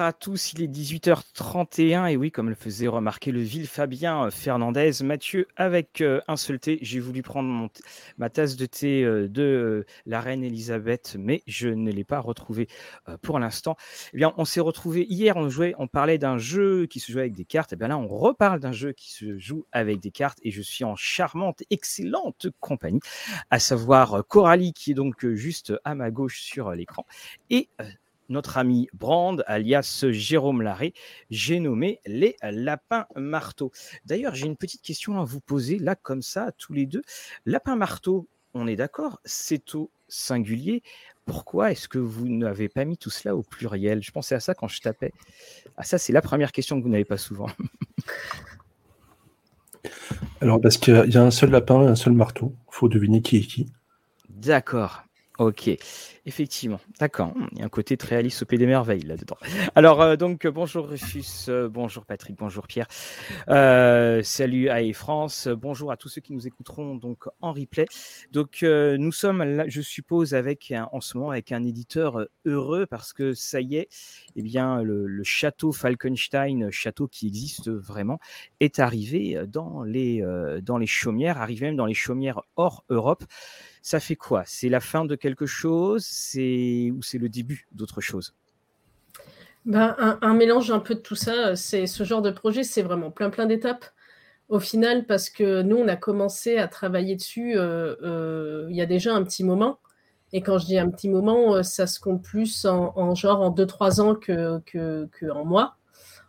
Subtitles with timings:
[0.00, 4.90] À tous, il est 18h31 et oui, comme le faisait remarquer le vil Fabien Fernandez,
[5.02, 6.78] Mathieu avec euh, un seul thé.
[6.80, 7.68] J'ai voulu prendre
[8.16, 12.20] ma tasse de thé euh, de euh, la reine Elisabeth, mais je ne l'ai pas
[12.20, 12.68] retrouvé
[13.20, 13.76] pour l'instant.
[14.14, 17.22] Eh bien, on s'est retrouvé hier, on jouait, on parlait d'un jeu qui se jouait
[17.22, 17.72] avec des cartes.
[17.72, 20.50] Et eh bien là, on reparle d'un jeu qui se joue avec des cartes et
[20.50, 23.00] je suis en charmante, excellente compagnie,
[23.50, 27.04] à savoir Coralie qui est donc juste à ma gauche sur l'écran
[27.50, 27.68] et
[28.32, 30.94] notre ami Brand, alias Jérôme Larré,
[31.30, 33.70] j'ai nommé les lapins marteaux.
[34.04, 37.02] D'ailleurs, j'ai une petite question à vous poser, là, comme ça, tous les deux.
[37.46, 40.82] Lapin marteau, on est d'accord, c'est au singulier.
[41.24, 44.02] Pourquoi est-ce que vous n'avez pas mis tout cela au pluriel?
[44.02, 45.12] Je pensais à ça quand je tapais.
[45.76, 47.48] Ah, ça, c'est la première question que vous n'avez pas souvent.
[50.40, 52.52] Alors, parce qu'il y a un seul lapin et un seul marteau.
[52.68, 53.70] Il faut deviner qui est qui.
[54.28, 55.04] D'accord.
[55.38, 55.70] Ok.
[56.24, 57.32] Effectivement, d'accord.
[57.50, 59.36] Il y a un côté très Alice au Pays des Merveilles là-dedans.
[59.74, 62.86] Alors, euh, donc, bonjour Rufus, euh, bonjour Patrick, bonjour Pierre.
[63.48, 67.86] Euh, salut à France, bonjour à tous ceux qui nous écouteront donc en replay.
[68.30, 73.12] Donc, nous sommes là, je suppose, avec en ce moment avec un éditeur heureux parce
[73.12, 73.88] que ça y est,
[74.36, 78.20] eh bien, le, château Falkenstein, château qui existe vraiment,
[78.60, 80.24] est arrivé dans les,
[80.62, 83.24] dans les chaumières, arrivé même dans les chaumières hors Europe
[83.82, 84.44] ça fait quoi?
[84.46, 86.06] C'est la fin de quelque chose?
[86.92, 88.34] Ou c'est le début d'autre chose?
[89.64, 91.54] Ben, un, mélange un peu de tout ça.
[91.54, 93.84] C'est ce genre de projet, c'est vraiment plein plein d'étapes.
[94.48, 98.82] Au final, parce que nous, on a commencé à travailler dessus euh, euh, il y
[98.82, 99.78] a déjà un petit moment.
[100.32, 103.50] Et quand je dis un petit moment, euh, ça se compte plus en, genre en
[103.50, 105.76] 2-3 ans que, que, en mois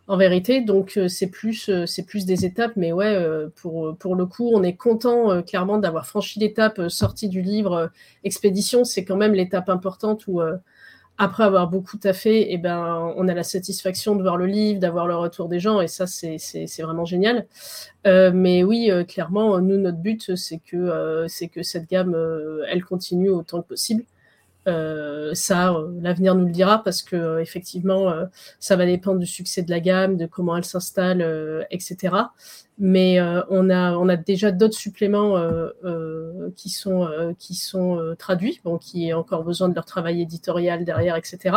[0.06, 0.60] en vérité.
[0.60, 4.26] Donc euh, c'est plus euh, c'est plus des étapes, mais ouais, euh, pour pour le
[4.26, 7.90] coup, on est content clairement d'avoir franchi l'étape sortie du livre
[8.24, 8.84] expédition.
[8.84, 10.40] C'est quand même l'étape importante où
[11.16, 15.06] après avoir beaucoup taffé, eh ben, on a la satisfaction de voir le livre, d'avoir
[15.06, 17.46] le retour des gens, et ça, c'est vraiment génial.
[18.04, 22.16] mais oui, clairement, nous, notre but, c'est que, c'est que cette gamme,
[22.68, 24.04] elle continue autant que possible.
[24.66, 28.12] Euh, ça, euh, l'avenir nous le dira parce que euh, effectivement,
[28.58, 32.14] ça va dépendre du succès de la gamme, de comment elle s'installe, etc.
[32.78, 33.20] Mais
[33.50, 35.36] on a on a déjà d'autres suppléments
[36.56, 41.16] qui sont qui sont traduits, bon, qui ont encore besoin de leur travail éditorial derrière,
[41.16, 41.56] etc.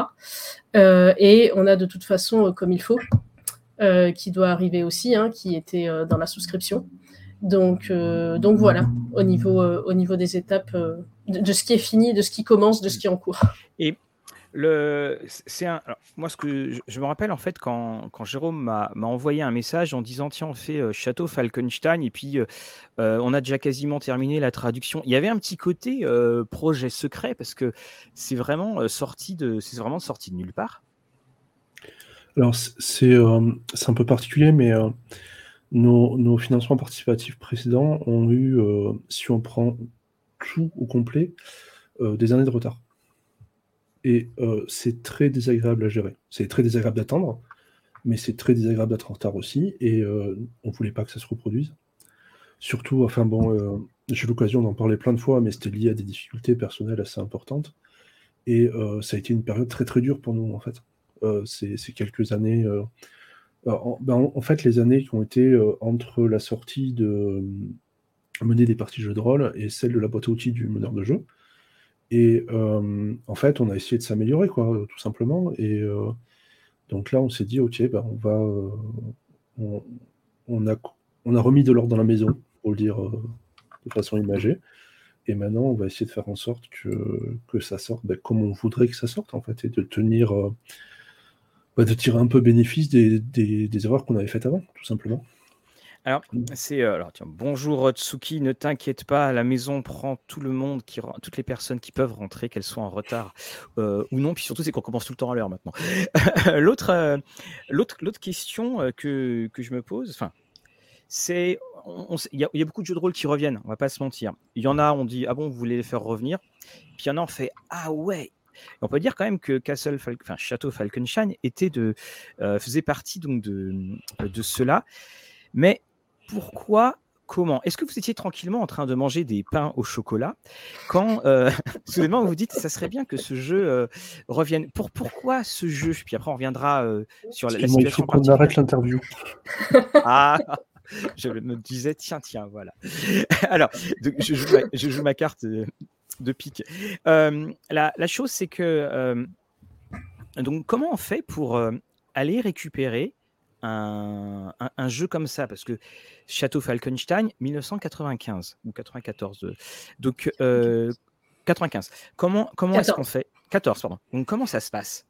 [0.76, 3.00] et on a de toute façon comme il faut,
[4.16, 6.88] qui doit arriver aussi, hein, qui était dans la souscription.
[7.42, 10.76] Donc, donc voilà, au niveau, au niveau des étapes,
[11.28, 13.40] de, ce qui est fini, de ce qui commence, de ce qui est en cours.
[13.80, 13.98] Et
[14.54, 15.82] le, c'est un,
[16.16, 19.94] moi, ce que je, me rappelle en fait quand, quand Jérôme m'a, envoyé un message
[19.94, 22.46] en disant tiens on fait euh, Château Falkenstein et puis euh,
[23.00, 25.02] euh, on a déjà quasiment terminé la traduction.
[25.06, 26.06] Il y avait un petit côté
[26.50, 27.74] projet secret parce que
[28.14, 30.84] c'est vraiment sorti de c'est vraiment sorti de nulle part.
[32.36, 33.16] Alors c'est,
[33.74, 34.72] c'est un peu particulier mais
[35.72, 38.60] nos, nos, financements participatifs précédents ont eu
[39.10, 39.78] si on prend
[40.40, 41.34] tout au complet
[42.02, 42.82] euh, des années de retard.
[44.04, 46.16] Et euh, c'est très désagréable à gérer.
[46.30, 47.42] C'est très désagréable d'attendre,
[48.06, 49.76] mais c'est très désagréable d'être en retard aussi.
[49.80, 51.74] Et euh, on voulait pas que ça se reproduise.
[52.60, 55.94] Surtout, enfin bon, j'ai eu l'occasion d'en parler plein de fois, mais c'était lié à
[55.94, 57.76] des difficultés personnelles assez importantes.
[58.48, 58.68] Et
[59.04, 60.82] ça a été une période très très dure pour nous, en fait.
[61.46, 62.66] ces, quelques années.
[63.68, 67.44] En, ben, en, fait, les années qui ont été entre la sortie de,
[68.46, 70.68] mener des parties de jeu de rôle et celle de la boîte à outils du
[70.68, 71.24] meneur de jeu.
[72.12, 75.52] Et euh, en fait, on a essayé de s'améliorer, quoi, tout simplement.
[75.58, 76.12] Et euh,
[76.90, 79.80] donc là, on s'est dit, ok, ben, on va, euh,
[80.48, 80.76] on, a,
[81.26, 82.28] on a remis de l'ordre dans la maison,
[82.62, 82.98] pour le dire
[83.86, 84.58] de façon imagée.
[85.28, 88.42] Et maintenant, on va essayer de faire en sorte que, que ça sorte ben, comme
[88.42, 90.34] on voudrait que ça sorte, en fait, et de tenir,
[91.76, 95.26] ben, de tirer un peu bénéfice des, des erreurs qu'on avait faites avant, tout simplement.
[96.08, 96.22] Alors,
[96.54, 100.86] c'est euh, alors tiens, bonjour Tsuki, ne t'inquiète pas, la maison prend tout le monde,
[100.86, 103.34] qui, toutes les personnes qui peuvent rentrer, qu'elles soient en retard
[103.78, 104.34] euh, ou non.
[104.34, 105.74] Puis surtout, c'est qu'on commence tout le temps à l'heure maintenant.
[106.56, 107.18] l'autre, euh,
[107.68, 110.32] l'autre, l'autre question que, que je me pose, enfin,
[111.10, 111.60] c'est,
[112.32, 113.60] il y, a beaucoup de jeux de rôle qui reviennent.
[113.66, 114.32] On va pas se mentir.
[114.56, 116.40] Il y en a, on dit ah bon, vous voulez les faire revenir?
[116.96, 118.32] Puis il y en a, on fait ah ouais,
[118.82, 121.96] on peut dire quand même que Castle, enfin Château Falkenstein était de,
[122.38, 124.86] faisait partie donc de, de cela.
[125.54, 125.82] Mais
[126.28, 126.98] pourquoi
[127.28, 127.62] comment?
[127.64, 130.36] Est-ce que vous étiez tranquillement en train de manger des pains au chocolat
[130.88, 131.52] quand euh,
[131.86, 133.88] soudainement vous dites ça serait bien que ce jeu euh,
[134.28, 134.72] revienne?
[134.72, 135.92] Pour pourquoi ce jeu?
[135.92, 137.82] Puis après on reviendra euh, sur la, situation.
[137.82, 139.00] Il faut qu'on arrête l'interview.
[139.94, 140.40] ah
[141.18, 142.74] je me disais tiens tiens voilà.
[143.50, 143.70] Alors
[144.20, 144.34] je,
[144.90, 146.64] joue ma, carte de, pique.
[147.06, 149.28] La, la, chose c'est que
[150.38, 151.60] donc, comment on fait pour
[152.14, 153.14] aller récupérer
[153.62, 154.54] un,
[154.88, 155.80] jeu comme ça Parce que
[156.28, 159.46] Château Falkenstein, 1995 ou 94.
[160.00, 160.32] Donc,
[161.46, 161.90] 95.
[162.16, 163.28] Comment, comment est-ce qu'on fait?
[163.50, 164.00] 14, pardon.
[164.14, 165.06] Donc, comment ça se passe?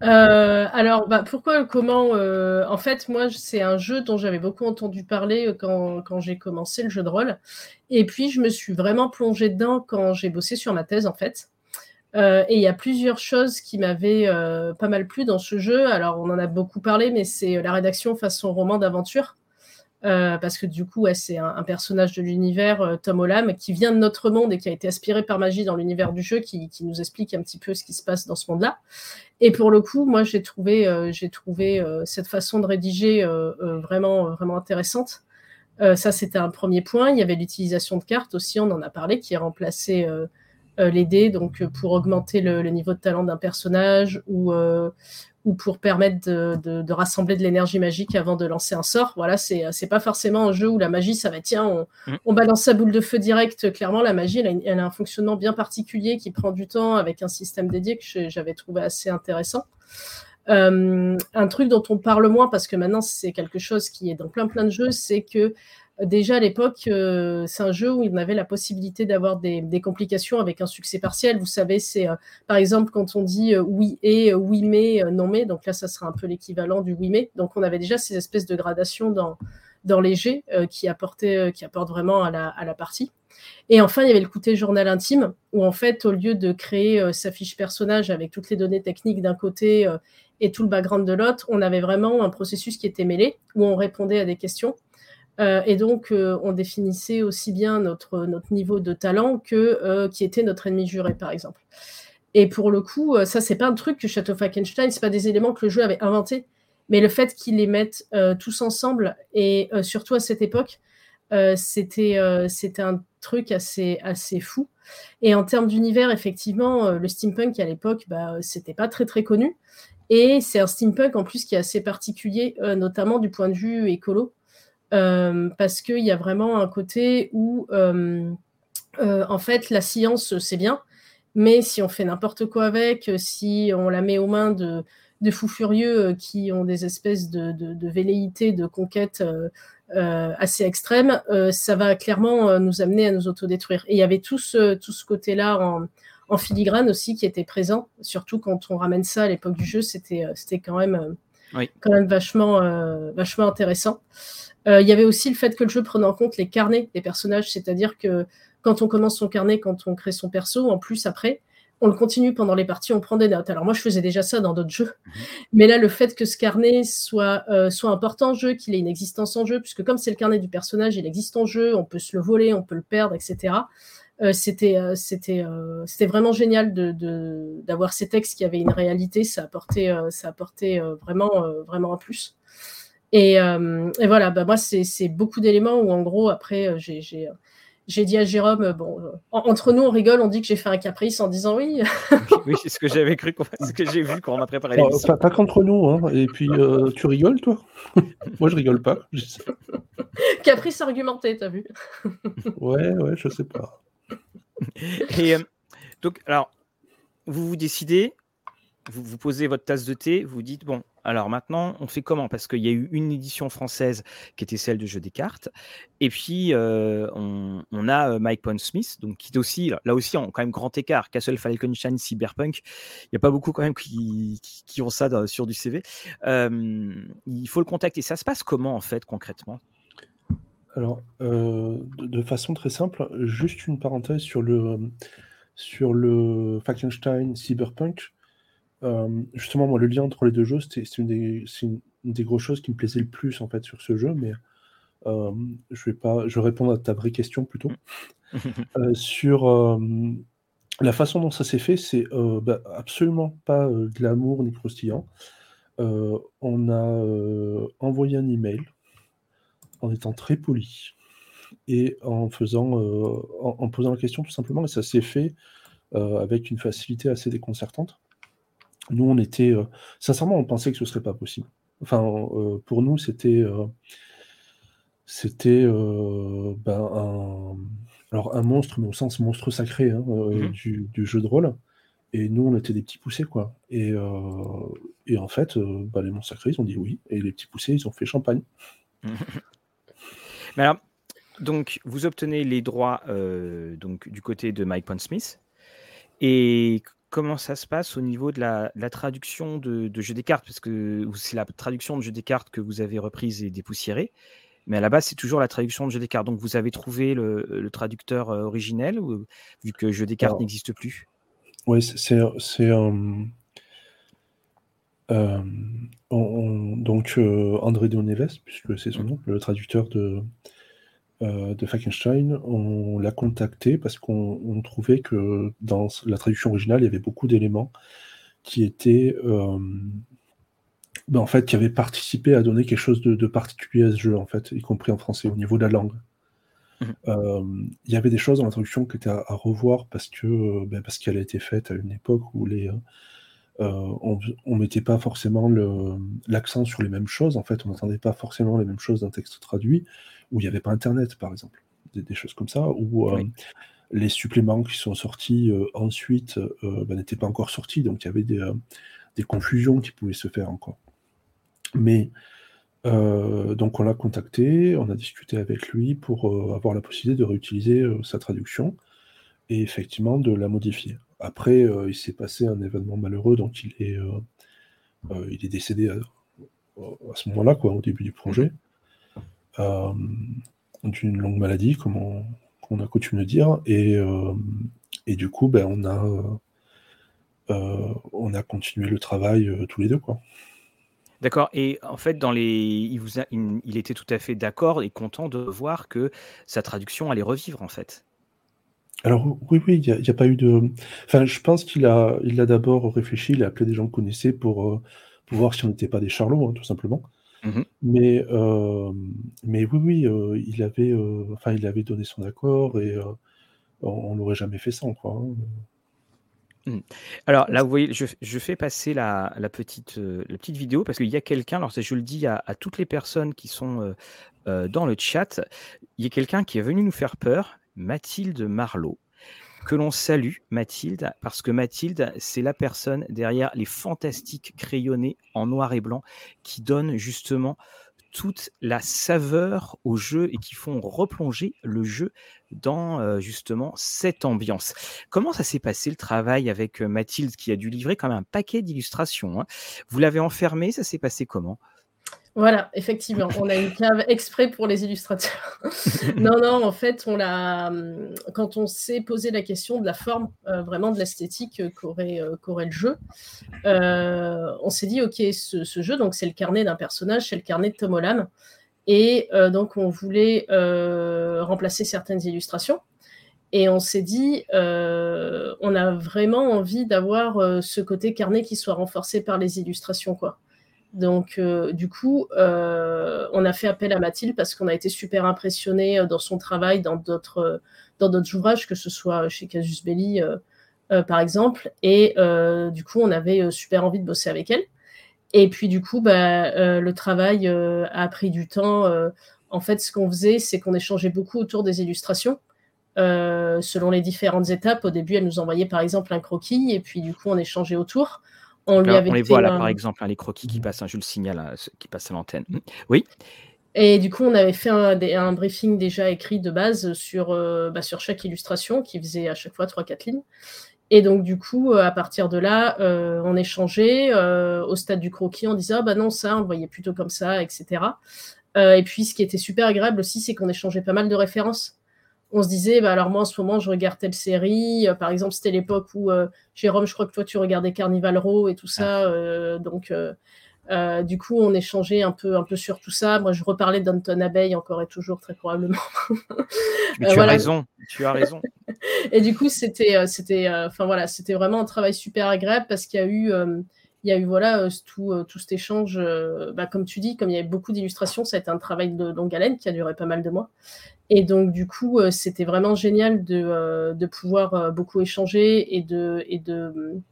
[0.00, 5.54] Alors, bah, pourquoi, comment En fait, moi, c'est un jeu dont j'avais beaucoup entendu parler
[5.58, 7.38] quand, quand j'ai commencé le jeu de rôle.
[7.90, 11.14] Et puis, je me suis vraiment plongée dedans quand j'ai bossé sur ma thèse, en
[11.14, 11.50] fait.
[12.14, 15.58] Euh, et il y a plusieurs choses qui m'avaient euh, pas mal plu dans ce
[15.58, 15.90] jeu.
[15.90, 19.36] Alors, on en a beaucoup parlé, mais c'est euh, la rédaction façon roman d'aventure.
[20.02, 24.30] parce que du coup, c'est un, personnage de l'univers, Tom Olam, qui vient de notre
[24.30, 27.34] monde et qui a été aspiré par magie dans l'univers du jeu, qui, nous explique
[27.34, 28.78] un petit peu ce qui se passe dans ce monde-là.
[29.40, 30.92] Et pour le coup, moi, j'ai trouvé,
[32.04, 33.24] cette façon de rédiger
[33.60, 35.22] vraiment, vraiment intéressante.
[35.78, 37.10] ça, c'était un premier point.
[37.10, 40.08] Il y avait l'utilisation de cartes aussi, on en a parlé, qui est remplacé
[40.80, 44.88] euh, l'aider donc euh, pour augmenter le, niveau de talent d'un personnage ou euh,
[45.44, 49.12] ou pour permettre de, rassembler de l'énergie magique avant de lancer un sort.
[49.16, 52.16] Voilà, c'est c'est pas forcément un jeu où la magie ça va tiens on, mm.
[52.24, 53.70] on balance sa boule de feu direct.
[53.72, 57.28] Clairement, la magie elle a, un fonctionnement bien particulier qui prend du temps avec un
[57.28, 59.64] système dédié que j'avais trouvé assez intéressant.
[60.46, 64.28] un truc dont on parle moins parce que maintenant c'est quelque chose qui est dans
[64.28, 65.52] plein plein de jeux, c'est que
[66.06, 70.38] déjà à l'époque, euh, c'est un jeu où on avait la possibilité d'avoir des, complications
[70.38, 71.38] avec un succès partiel.
[71.38, 72.16] Vous savez, c'est euh,
[72.46, 75.44] par exemple quand on dit euh, oui et, oui mais, non mais.
[75.44, 77.30] Donc là, ça sera un peu l'équivalent du oui mais.
[77.36, 79.38] Donc on avait déjà ces espèces de gradations dans,
[79.84, 83.10] dans les G qui, apportaient, qui apportent vraiment à la, à la, partie.
[83.68, 86.52] Et enfin, il y avait le côté journal intime, où en fait, au lieu de
[86.52, 89.90] créer sa fiche personnage avec toutes les données techniques d'un côté
[90.40, 93.64] et tout le background de l'autre, on avait vraiment un processus qui était mêlé, où
[93.64, 94.76] on répondait à des questions.
[95.40, 100.24] Euh, et donc, euh, on définissait aussi bien notre, niveau de talent que euh, qui
[100.24, 101.62] était notre ennemi juré, par exemple.
[102.34, 105.28] Et pour le coup, ça, c'est pas un truc que Chateau Falkenstein, c'est pas des
[105.28, 106.46] éléments que le jeu avait inventés,
[106.88, 108.06] mais le fait qu'ils les mettent
[108.40, 110.80] tous ensemble, et surtout à cette époque,
[111.56, 112.18] c'était
[112.48, 114.66] c'était un truc assez, assez fou.
[115.20, 119.54] Et en termes d'univers, effectivement, le steampunk à l'époque, bah, c'était pas très très connu.
[120.08, 123.90] Et c'est un steampunk en plus qui est assez particulier, notamment du point de vue
[123.90, 124.32] écolo.
[124.92, 128.30] Euh, parce qu'il y a vraiment un côté où, euh,
[129.00, 130.80] euh, en fait, la science, c'est bien,
[131.34, 134.84] mais si on fait n'importe quoi avec, si on la met aux mains de,
[135.30, 139.24] fous furieux qui ont des espèces de, velléités de conquête
[139.94, 141.22] assez extrêmes,
[141.52, 143.84] ça va clairement nous amener à nous autodétruire.
[143.88, 145.58] Et il y avait tout ce, côté-là
[146.28, 149.80] en, filigrane aussi qui était présent, surtout quand on ramène ça à l'époque du jeu,
[149.80, 151.16] c'était quand même,
[151.80, 152.60] quand même vachement,
[153.14, 154.00] vachement intéressant.
[154.68, 156.88] Euh, il y avait aussi le fait que le jeu prenait en compte les carnets
[156.94, 158.26] des personnages, c'est-à-dire que
[158.62, 161.40] quand on commence son carnet, quand on crée son perso, en plus après,
[161.80, 163.50] on le continue pendant les parties, on prend des notes.
[163.50, 165.12] Alors moi, je faisais déjà ça dans d'autres jeux, mhm.
[165.52, 168.78] mais là, le fait que ce carnet soit, euh, soit important en jeu, qu'il ait
[168.78, 171.74] une existence en jeu, puisque comme c'est le carnet du personnage, il existe en jeu,
[171.76, 173.54] on peut se le voler, on peut le perdre, etc.
[174.20, 175.44] Euh, c'était c'était
[175.86, 180.80] c'était vraiment génial de d'avoir ces textes qui avaient une réalité, ça apportait ça apportait
[181.00, 181.30] vraiment
[181.66, 182.36] vraiment un plus.
[183.14, 188.16] Euh, et, voilà, bah moi, c'est beaucoup d'éléments où, en gros, après, euh, j'ai dit
[188.16, 189.00] à Jérôme, euh, bon,
[189.32, 191.82] entre nous, on rigole, on dit que j'ai fait un caprice en disant oui.
[192.46, 195.16] oui, c'est ce que j'avais cru, ce que j'ai vu quand on a préparé l'émission.
[195.16, 196.10] Pas, qu'entre nous, hein.
[196.12, 196.48] Et puis,
[196.96, 197.58] tu rigoles, toi?
[198.40, 198.98] Moi, je rigole pas.
[200.42, 201.66] caprice argumenté, t'as vu
[202.56, 203.82] Ouais, ouais, je sais pas.
[205.18, 205.36] Et
[206.02, 206.50] donc, alors,
[207.26, 208.14] vous vous décidez,
[208.90, 212.28] vous, vous posez votre tasse de thé, vous dites, bon, alors maintenant, on fait comment?
[212.28, 214.02] Parce qu'il y a eu une édition française
[214.36, 215.48] qui était celle de Jeu des cartes,
[216.00, 220.38] et puis euh, on, a euh, Mike Pondsmith, donc qui est aussi, là aussi, quand
[220.38, 222.60] même grand écart, Castle Falkenstein, Cyberpunk.
[223.04, 224.40] Il n'y a pas beaucoup quand même qui,
[224.80, 225.82] ont ça sur du CV.
[226.24, 228.02] il faut le contacter.
[228.02, 229.60] Ça se passe comment en fait concrètement?
[230.74, 234.78] Alors, euh, de, façon très simple, juste une parenthèse sur le
[235.54, 238.12] sur le Falkenstein Cyberpunk.
[238.82, 241.44] Euh, justement, moi, le lien entre les deux jeux, c'est une,
[242.04, 244.32] des grosses choses qui me plaisait le plus en fait sur ce jeu, mais
[245.06, 245.32] euh,
[245.70, 247.70] je vais pas, je vais répondre à ta vraie question plutôt.
[248.94, 249.78] Sur
[250.80, 255.06] la façon dont ça s'est fait, c'est bah, absolument pas de l'amour ni croustillant.
[255.78, 258.62] on a envoyé un email
[259.82, 260.92] en étant très poli
[261.68, 265.34] et en faisant, en, en, posant la question tout simplement, et ça s'est fait
[265.94, 268.00] avec une facilité assez déconcertante.
[268.90, 269.50] Nous, on était.
[269.50, 269.64] Euh,
[270.00, 271.48] sincèrement, on pensait que ce serait pas possible.
[271.82, 273.40] Enfin, euh, pour nous, c'était.
[273.40, 273.66] Euh,
[275.04, 277.56] c'était ben, un,
[278.12, 281.54] alors un monstre, mais au sens monstre sacré hein, mmh du, jeu de rôle.
[282.14, 283.54] Et nous, on était des petits poussés, quoi.
[283.68, 283.92] Et,
[285.06, 286.98] et en fait, bah, les monstres sacrés, ils ont dit oui.
[287.10, 288.42] Et les petits poussés, ils ont fait champagne.
[290.56, 290.78] Mais alors,
[291.40, 295.40] donc, vous obtenez les droits donc, du côté de Mike Pondsmith.
[296.20, 300.44] Et comment ça se passe au niveau de la, traduction de, de, jeux des cartes?
[300.46, 304.12] Parce que c'est la traduction de jeux des cartes que vous avez reprise et dépoussiérée.
[304.66, 306.26] Mais à la base, c'est toujours la traduction de jeux des cartes.
[306.26, 309.26] Donc, vous avez trouvé le, traducteur euh, originel, ou,
[309.64, 311.06] vu que jeu des cartes n'existe plus?
[311.66, 312.20] Oui, c'est.
[315.10, 315.42] Euh,
[316.10, 318.00] donc, euh, André de
[318.44, 320.22] puisque c'est son nom, le traducteur de,
[321.22, 326.84] euh, de Falkenstein, on l'a contacté parce qu'on trouvait que dans la traduction originale, il
[326.84, 327.70] y avait beaucoup d'éléments
[328.42, 329.14] qui étaient.
[329.24, 329.58] Euh,
[331.08, 334.16] ben, en fait, qui avaient participé à donner quelque chose de, particulier à ce jeu,
[334.16, 335.92] en fait, y compris en français, au niveau de la langue.
[336.80, 336.84] Mmh.
[337.08, 337.44] Euh,
[337.84, 340.82] il y avait des choses dans la traduction qui étaient à, revoir parce que ben,
[340.82, 342.68] parce qu'elle a été faite à une époque où les
[343.62, 345.50] on, ne mettait pas forcément
[346.28, 347.36] l'accent sur les mêmes choses.
[347.36, 349.84] En fait, on n'entendait pas forcément les mêmes choses d'un texte traduit
[350.32, 351.62] où il n'y avait pas Internet, par exemple.
[351.94, 353.22] Des, choses comme ça, où euh,
[353.90, 358.06] les suppléments qui sont sortis euh, ensuite euh, bah, n'étaient pas encore sortis, donc il
[358.06, 360.78] y avait des, confusions qui pouvaient se faire encore.
[361.74, 362.10] Mais
[362.84, 367.84] donc on l'a contacté, on a discuté avec lui pour avoir la possibilité de réutiliser
[368.02, 368.74] sa traduction
[369.50, 370.96] et effectivement de la modifier.
[371.24, 373.96] Après, il s'est passé un événement malheureux, donc il est,
[375.30, 375.96] il est décédé à,
[377.14, 378.52] ce moment-là, quoi, au début du projet.
[379.58, 379.92] Euh,
[380.82, 383.60] d'une longue maladie, comme on, a coutume de dire.
[383.66, 384.32] Et, euh,
[385.06, 386.04] et du coup, ben, on, a,
[387.50, 389.98] euh, on a continué le travail tous les deux.
[389.98, 390.20] Quoi.
[391.20, 391.50] D'accord.
[391.52, 395.28] Et en fait, dans les, il, vous il, était tout à fait d'accord et content
[395.28, 396.10] de voir que
[396.46, 398.04] sa traduction allait revivre, en fait.
[399.04, 400.70] Alors oui, oui, il n'y a, pas eu de...
[401.06, 403.92] Enfin, je pense qu'il a, il a d'abord réfléchi, il a appelé des gens qu'il
[403.92, 404.80] connaissait pour,
[405.26, 407.02] pour voir si on n'était pas des charlots, hein, tout simplement.
[407.44, 408.24] Mmh mais,
[409.42, 410.94] mais oui, oui, il avait,
[411.32, 412.96] enfin, il avait donné son accord et
[413.80, 415.34] on n'aurait jamais fait sans, quoi, hein.
[416.66, 416.78] mmh.
[417.26, 421.16] Alors là, vous voyez, je, fais passer la, petite, la petite vidéo parce qu'il y
[421.16, 423.96] a quelqu'un, alors je le dis à, toutes les personnes qui sont
[424.46, 425.40] dans le chat,
[425.98, 428.98] il y a quelqu'un qui est venu nous faire peur, Mathilde Marlot
[429.64, 435.46] que l'on salue, Mathilde, parce que Mathilde, c'est la personne derrière les fantastiques crayonnés en
[435.46, 436.02] noir et blanc
[436.42, 437.56] qui donnent justement
[438.12, 442.12] toute la saveur au jeu et qui font replonger le jeu
[442.50, 444.74] dans euh, justement cette ambiance.
[445.08, 448.18] Comment ça s'est passé le travail avec euh, Mathilde qui a dû livrer quand même
[448.18, 449.46] un paquet d'illustrations hein?
[449.88, 451.58] Vous l'avez enfermé, ça s'est passé comment?
[452.34, 455.60] Voilà, effectivement, on a une cave exprès pour les illustrateurs.
[456.16, 457.66] non, non, en fait, on l'a.
[457.66, 461.68] Hum, quand on s'est posé la question de la forme, euh, vraiment de l'esthétique euh,
[461.98, 462.96] euh, qu'aurait le jeu,
[463.64, 467.68] on s'est dit, ok, ce, jeu, donc c'est le carnet d'un personnage, c'est le carnet
[467.68, 468.26] de Tom Holland,
[468.86, 472.80] et donc on voulait remplacer certaines illustrations.
[473.54, 479.20] Et on s'est dit, on a vraiment envie d'avoir ce côté carnet qui soit renforcé
[479.20, 480.38] par les illustrations, quoi.
[480.92, 484.90] Donc, euh, du coup, euh, on a fait appel à Mathilde parce qu'on a été
[484.90, 487.62] super impressionnés euh, dans son travail, dans d'autres,
[487.98, 490.20] dans d'autres ouvrages, que ce soit chez Casus Belli,
[491.08, 491.72] par exemple.
[491.82, 492.14] Et
[492.72, 494.64] du coup, on avait super envie de bosser avec elle.
[495.32, 498.92] Et puis, du coup, bah, le travail a pris du temps.
[499.50, 502.40] en fait, ce qu'on faisait, c'est qu'on échangeait beaucoup autour des illustrations.
[502.96, 507.00] selon les différentes étapes, au début, elle nous envoyait par exemple un croquis, et puis
[507.00, 508.20] du coup, on échangeait autour.
[508.66, 510.96] On, lui avait les voit là, par exemple, hein, les croquis qui passent, hein, je
[510.96, 512.44] le signale, hein, qui passent à l'antenne.
[512.48, 512.58] Mmh.
[512.88, 513.04] Oui.
[513.74, 517.82] Et du coup, on avait fait un, briefing déjà écrit de base sur, euh, bah,
[517.82, 520.22] sur chaque illustration, qui faisait à chaque fois 3-4 lignes.
[520.90, 525.10] Et donc, du coup, euh, à partir de là, euh, on échangeait au stade du
[525.10, 527.82] croquis, on disait, ah bah non, ça, on le voyait plutôt comme ça, etc.
[528.56, 531.78] et puis, ce qui était super agréable aussi, c'est qu'on échangeait pas mal de références
[532.32, 534.88] on se disait, bah alors moi en ce moment je regarde telle série.
[534.88, 538.16] Euh, par exemple, c'était l'époque où euh, Jérôme, je crois que toi tu regardais Carnival
[538.18, 539.00] Row et tout ça.
[539.00, 539.04] Ah.
[539.04, 539.92] Euh, donc
[541.04, 543.18] du coup, on échangeait un peu, un peu sur tout ça.
[543.18, 545.78] Moi, je reparlais d'Anton Abeille encore et toujours très probablement.
[547.00, 548.40] Mais tu as raison, tu as raison.
[549.12, 553.00] et du coup, c'était, c'était, enfin voilà, c'était vraiment un travail super agréable parce qu'il
[553.00, 553.32] y a eu
[554.04, 556.00] il y a eu voilà tout, tout cet échange,
[556.54, 558.90] bah, comme tu dis, comme il y avait beaucoup d'illustrations, ça a été un travail
[558.90, 560.50] de longue haleine qui a duré pas mal de mois.
[561.14, 565.76] Et donc, du coup, euh, c'était vraiment génial de, euh, de pouvoir euh, beaucoup échanger
[565.76, 567.02] et de, et de,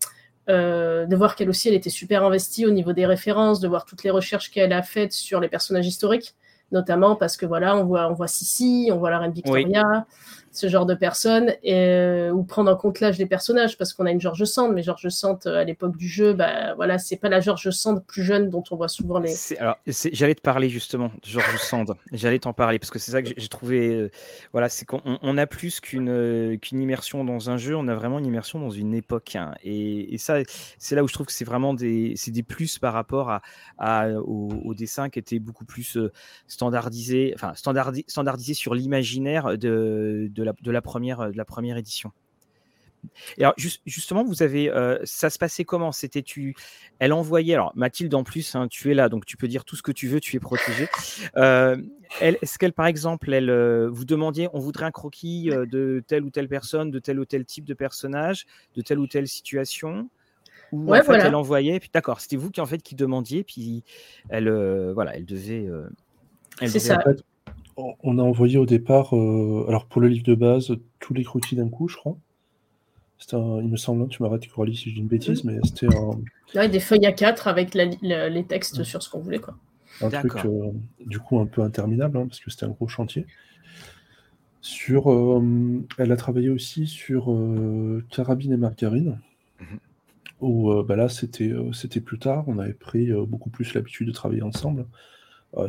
[0.49, 4.03] de voir qu'elle aussi, elle était super investie au niveau des références, de voir toutes
[4.03, 6.35] les recherches qu'elle a faites sur les personnages historiques,
[6.73, 10.07] notamment parce que voilà, on voit, on voit Sissi, on voit la reine Victoria.
[10.53, 14.11] Ce genre de personnes, et, ou prendre en compte l'âge des personnages, parce qu'on a
[14.11, 17.41] une George Sand, mais George Sand à l'époque du jeu, bah voilà, c'est pas la
[17.41, 19.35] George Sand plus jeune dont on voit souvent les.
[19.59, 23.23] Alors, j'allais te parler justement de George Sand, j'allais t'en parler parce que c'est ça
[23.23, 24.11] que j'ai trouvé.
[24.53, 28.19] voilà, c'est qu'on on a plus qu'une qu'une immersion dans un jeu, on a vraiment
[28.19, 30.39] une immersion dans une époque, hein, et, ça,
[30.79, 33.43] c'est là où je trouve que c'est vraiment des, des plus par rapport à,
[33.79, 35.99] à au, dessin qui était beaucoup plus
[36.47, 42.13] standardisé, enfin standardisé, standardisé sur l'imaginaire de, la, de, la première, de la première édition.
[43.39, 43.55] Et alors
[43.87, 45.93] justement, vous avez, euh, ça se passait comment?
[45.93, 46.55] C'était tu,
[46.99, 47.55] elle envoyait.
[47.55, 49.93] Alors Mathilde, en plus, hein, tu es là, donc tu peux dire tout ce que
[49.93, 50.89] tu veux, tu es protégée.
[51.37, 51.77] Euh,
[52.21, 56.31] est-ce qu'elle, par exemple, elle, euh, vous demandiez, on voudrait un croquis de telle ou
[56.31, 60.11] telle personne, de tel ou tel type de personnage, de telle ou telle situation?
[60.73, 63.83] Ou en fait, elle envoyait, puis d'accord, c'était vous qui en fait qui demandiez, puis
[64.29, 64.51] elle,
[64.93, 65.69] voilà, elle devait.
[66.67, 67.03] C'est ça.
[67.77, 71.69] On a envoyé au départ, alors pour le livre de base, tous les croquis d'un
[71.69, 72.17] coup, je crois
[73.33, 75.89] il me semble, tu m'arrêtes Coralie si je dis une bêtise, mais c'était
[76.55, 76.69] un.
[76.69, 79.39] des feuilles à 4 avec les textes sur ce qu'on voulait.
[79.39, 79.57] Quoi.
[80.03, 80.73] Un truc euh,
[81.05, 83.27] du coup un peu interminable, hein, parce que c'était un gros chantier.
[84.63, 89.19] Sur, euh, elle a travaillé aussi sur euh, Carabine et Margarine,
[89.61, 89.79] mhm.
[90.41, 94.43] où bah là c'était c'était plus tard, on avait pris beaucoup plus l'habitude de travailler
[94.43, 94.87] ensemble.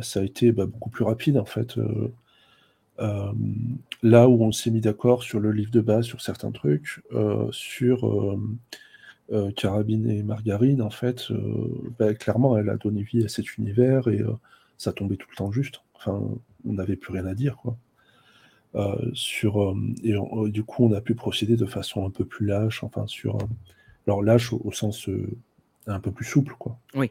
[0.00, 1.76] Ça a été bah, beaucoup plus rapide en fait.
[2.98, 3.32] Euh,
[4.02, 7.48] là où on s'est mis d'accord sur le livre de base, sur certains trucs, euh,
[7.50, 8.06] sur
[9.32, 11.28] euh, Carabine et Margarine, en fait,
[11.98, 14.20] bah, clairement, elle a donné vie à cet univers et
[14.76, 15.80] ça tombait tout le temps juste.
[15.94, 16.20] Enfin,
[16.66, 17.78] on n'avait plus rien à dire, quoi.
[19.14, 20.14] sur, et
[20.50, 23.38] du coup, on a pu procéder de façon un peu plus lâche, enfin, sur.
[24.06, 25.08] alors, lâche au, sens
[25.86, 26.76] un peu plus souple, quoi.
[26.94, 27.10] Oui.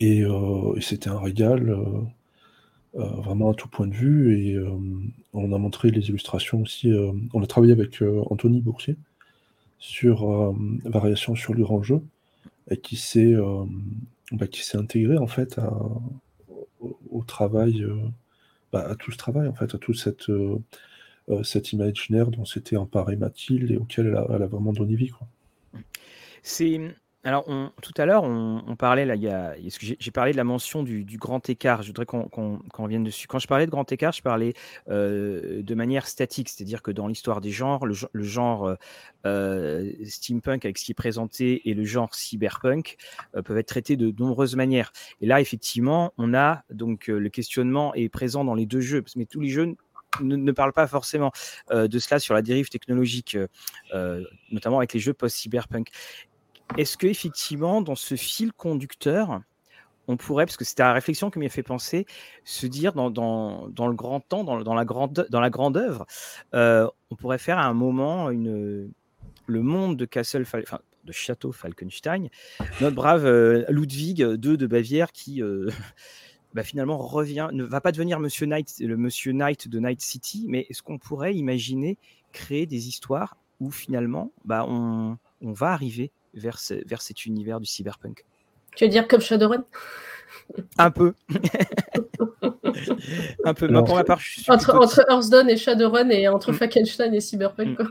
[0.00, 1.76] Et, et c'était un régal.
[2.94, 4.38] Euh, vraiment à tout point de vue.
[4.38, 4.70] Et euh,
[5.32, 6.90] on a montré les illustrations aussi.
[6.90, 8.96] Euh, on a travaillé avec Anthony Boursier
[9.78, 10.26] sur
[10.84, 12.02] Variation sur le grand jeu
[12.68, 13.34] et qui s'est
[14.32, 15.60] bah, qui s'est intégré en fait
[17.10, 17.86] au, travail,
[18.72, 20.32] bah, à tout ce travail en fait, à tout cette
[21.44, 25.12] cet imaginaire dont s'était emparée Mathilde et auquel elle a, vraiment donné vie.
[27.24, 27.46] Alors,
[27.82, 31.04] tout à l'heure, on, parlait, là, il y a, j'ai parlé de la mention du,
[31.18, 31.82] grand écart.
[31.82, 33.26] Je voudrais qu'on revienne dessus.
[33.26, 34.54] Quand je parlais de grand écart, je parlais
[34.88, 38.76] euh, de manière statique, c'est-à-dire que dans l'histoire des genres, le, genre
[39.26, 42.96] euh, steampunk avec ce qui est présenté et le genre cyberpunk
[43.34, 44.92] euh, peuvent être traités de nombreuses manières.
[45.20, 49.26] Et là, effectivement, on a donc le questionnement est présent dans les deux jeux, mais
[49.26, 49.74] tous les jeux
[50.20, 51.32] ne, parlent pas forcément
[51.70, 53.36] de cela sur la dérive technologique,
[54.50, 55.90] notamment avec les jeux post-cyberpunk.
[56.76, 59.40] Est-ce que effectivement, dans ce fil conducteur,
[60.08, 62.06] on pourrait, parce que c'était la réflexion qui m'y a fait penser,
[62.44, 66.06] se dire dans, le grand temps, dans, la, grande, dans la grande œuvre,
[66.54, 68.90] euh, on pourrait faire à un moment une,
[69.46, 72.28] le monde de Castle, enfin, de Château Falkenstein,
[72.80, 75.70] notre brave euh, Ludwig II de Bavière qui euh,
[76.54, 80.46] bah, finalement revient, ne va pas devenir Monsieur Knight, le Monsieur Knight de Night City,
[80.48, 81.98] mais est-ce qu'on pourrait imaginer
[82.32, 87.66] créer des histoires où finalement bah, on, on va arriver vers, vers cet univers du
[87.66, 88.24] cyberpunk.
[88.76, 89.64] Tu veux dire comme Shadowrun?
[90.78, 91.14] Un peu.
[93.44, 93.68] un peu.
[93.68, 97.14] pour ma part, entre, entre Hearthstone et Shadowrun et entre mm.
[97.14, 97.80] et Cyberpunk.
[97.80, 97.86] Mm.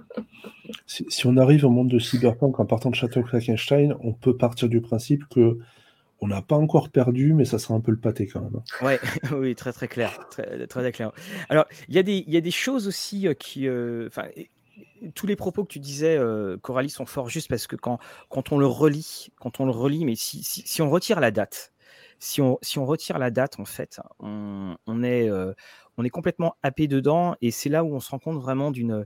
[0.85, 4.69] Si, on arrive au monde de Cyberpunk en partant de Château Falkenstein, on peut partir
[4.69, 5.57] du principe que
[6.19, 8.61] on n'a pas encore perdu, mais ça sera un peu le pâté quand même.
[8.81, 8.99] Ouais,
[9.35, 11.11] oui, très très clair, très, très clair.
[11.47, 14.09] Alors, il y, a des, y a des choses aussi euh, qui, euh,
[15.15, 17.99] tous les propos que tu disais, euh, Coralie, sont fort justes parce que quand,
[18.51, 21.73] on le relit, quand on le relit, mais si, si, on retire la date,
[22.19, 25.53] si on, si on retire la date, en fait, on, est, euh,
[25.97, 29.05] on est complètement happé dedans et c'est là où on se rend compte vraiment d'une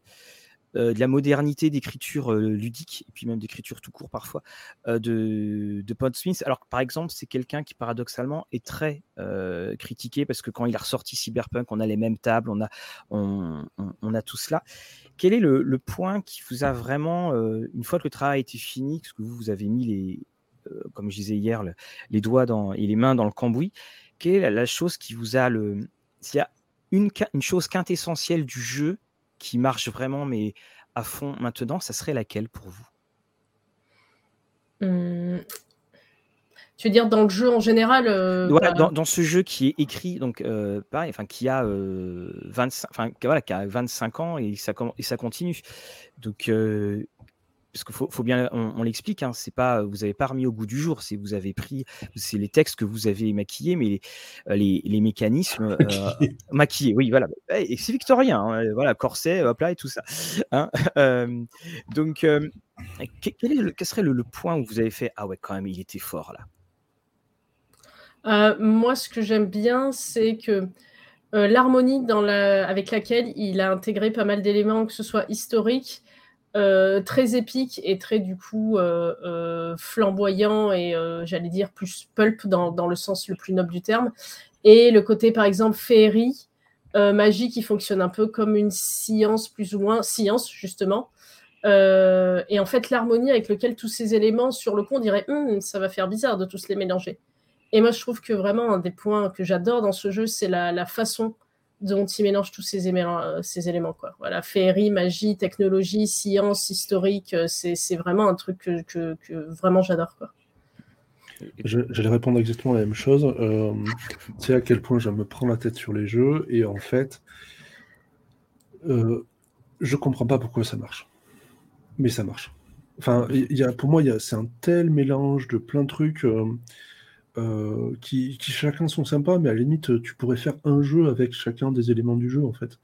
[0.73, 4.41] de la modernité d'écriture ludique et puis même d'écriture tout court parfois
[4.87, 6.43] de, de Pod Smith.
[6.45, 9.03] Alors par exemple, c'est quelqu'un qui paradoxalement est très
[9.77, 12.69] critiqué parce que quand il a ressorti Cyberpunk, on a les mêmes tables, on a,
[13.09, 13.65] on,
[14.01, 14.63] on a tout cela.
[15.17, 18.39] Quel est le, point qui vous a vraiment, euh, une fois que le travail a
[18.39, 20.19] été fini, parce que vous, vous avez mis les,
[20.67, 21.63] euh, comme je disais hier,
[22.09, 23.71] les doigts dans, et les mains dans le cambouis,
[24.19, 25.87] quelle est la, chose qui vous a le.
[26.21, 26.49] S'il y a
[26.91, 28.97] une, une chose quintessentielle du jeu
[29.41, 30.53] qui marche vraiment, mais
[30.95, 32.87] à fond maintenant, ça serait laquelle pour vous?
[34.81, 35.39] Mmh,
[36.81, 40.17] tu veux dire dans le jeu en général euh, dans, ce jeu qui est écrit,
[40.17, 44.55] donc euh, pareil, enfin qui a 25, euh, enfin voilà, qui a 25 ans et
[44.55, 45.61] ça et ça continue.
[46.17, 46.51] Donc
[47.71, 50.65] parce qu'il faut, bien, on, l'explique, hein, c'est pas, vous n'avez pas remis au goût
[50.65, 54.01] du jour, c'est vous avez pris, c'est les textes que vous avez maquillés, mais
[54.47, 55.77] les, les, mécanismes
[56.51, 60.01] maquillés, oui, voilà, et c'est victorien, hein, voilà, corset, hop là et tout ça.
[60.51, 60.69] Hein,
[61.95, 62.51] donc, quel,
[62.99, 65.99] est quel serait le, point où vous avez fait, ah ouais, quand même, il était
[65.99, 66.45] fort là?
[68.59, 70.67] moi, ce que j'aime bien, c'est que
[71.33, 76.10] euh, l'harmonie avec laquelle il a intégré pas mal d'éléments, que ce soit historique, euh,
[76.53, 82.95] très épique et très du coup euh, flamboyant et j'allais dire plus pulp dans, le
[82.95, 84.11] sens le plus noble du terme.
[84.63, 86.47] Et le côté par exemple féerie,
[86.93, 91.09] magie qui fonctionne un peu comme une science plus ou moins, science justement.
[91.63, 95.61] et en fait l'harmonie avec lequel tous ces éléments sur le coup on dirait hum,
[95.61, 97.19] ça va faire bizarre de tous les mélanger.
[97.73, 100.47] Et moi, je trouve que vraiment, un des points que j'adore dans ce jeu, c'est
[100.47, 101.35] la, façon
[101.81, 103.93] dont il mélange tous ces, euh, ces éléments.
[103.93, 104.15] Quoi.
[104.19, 109.17] Voilà, féerie, magie, technologie, science, historique, euh, c'est vraiment un truc que,
[109.49, 110.15] vraiment j'adore.
[111.65, 113.25] J'allais répondre exactement la même chose.
[113.25, 113.73] Euh,
[114.39, 116.75] tu sais à quel point je me prends la tête sur les jeux et en
[116.75, 117.23] fait,
[118.87, 119.25] euh,
[119.79, 121.09] je comprends pas pourquoi ça marche.
[121.97, 122.53] Mais ça marche.
[122.99, 123.27] Enfin,
[123.79, 126.23] pour moi, c'est un tel mélange de plein de trucs.
[128.01, 131.71] Qui, chacun sont sympas, mais à la limite, tu pourrais faire un jeu avec chacun
[131.71, 132.79] des éléments du jeu, en fait.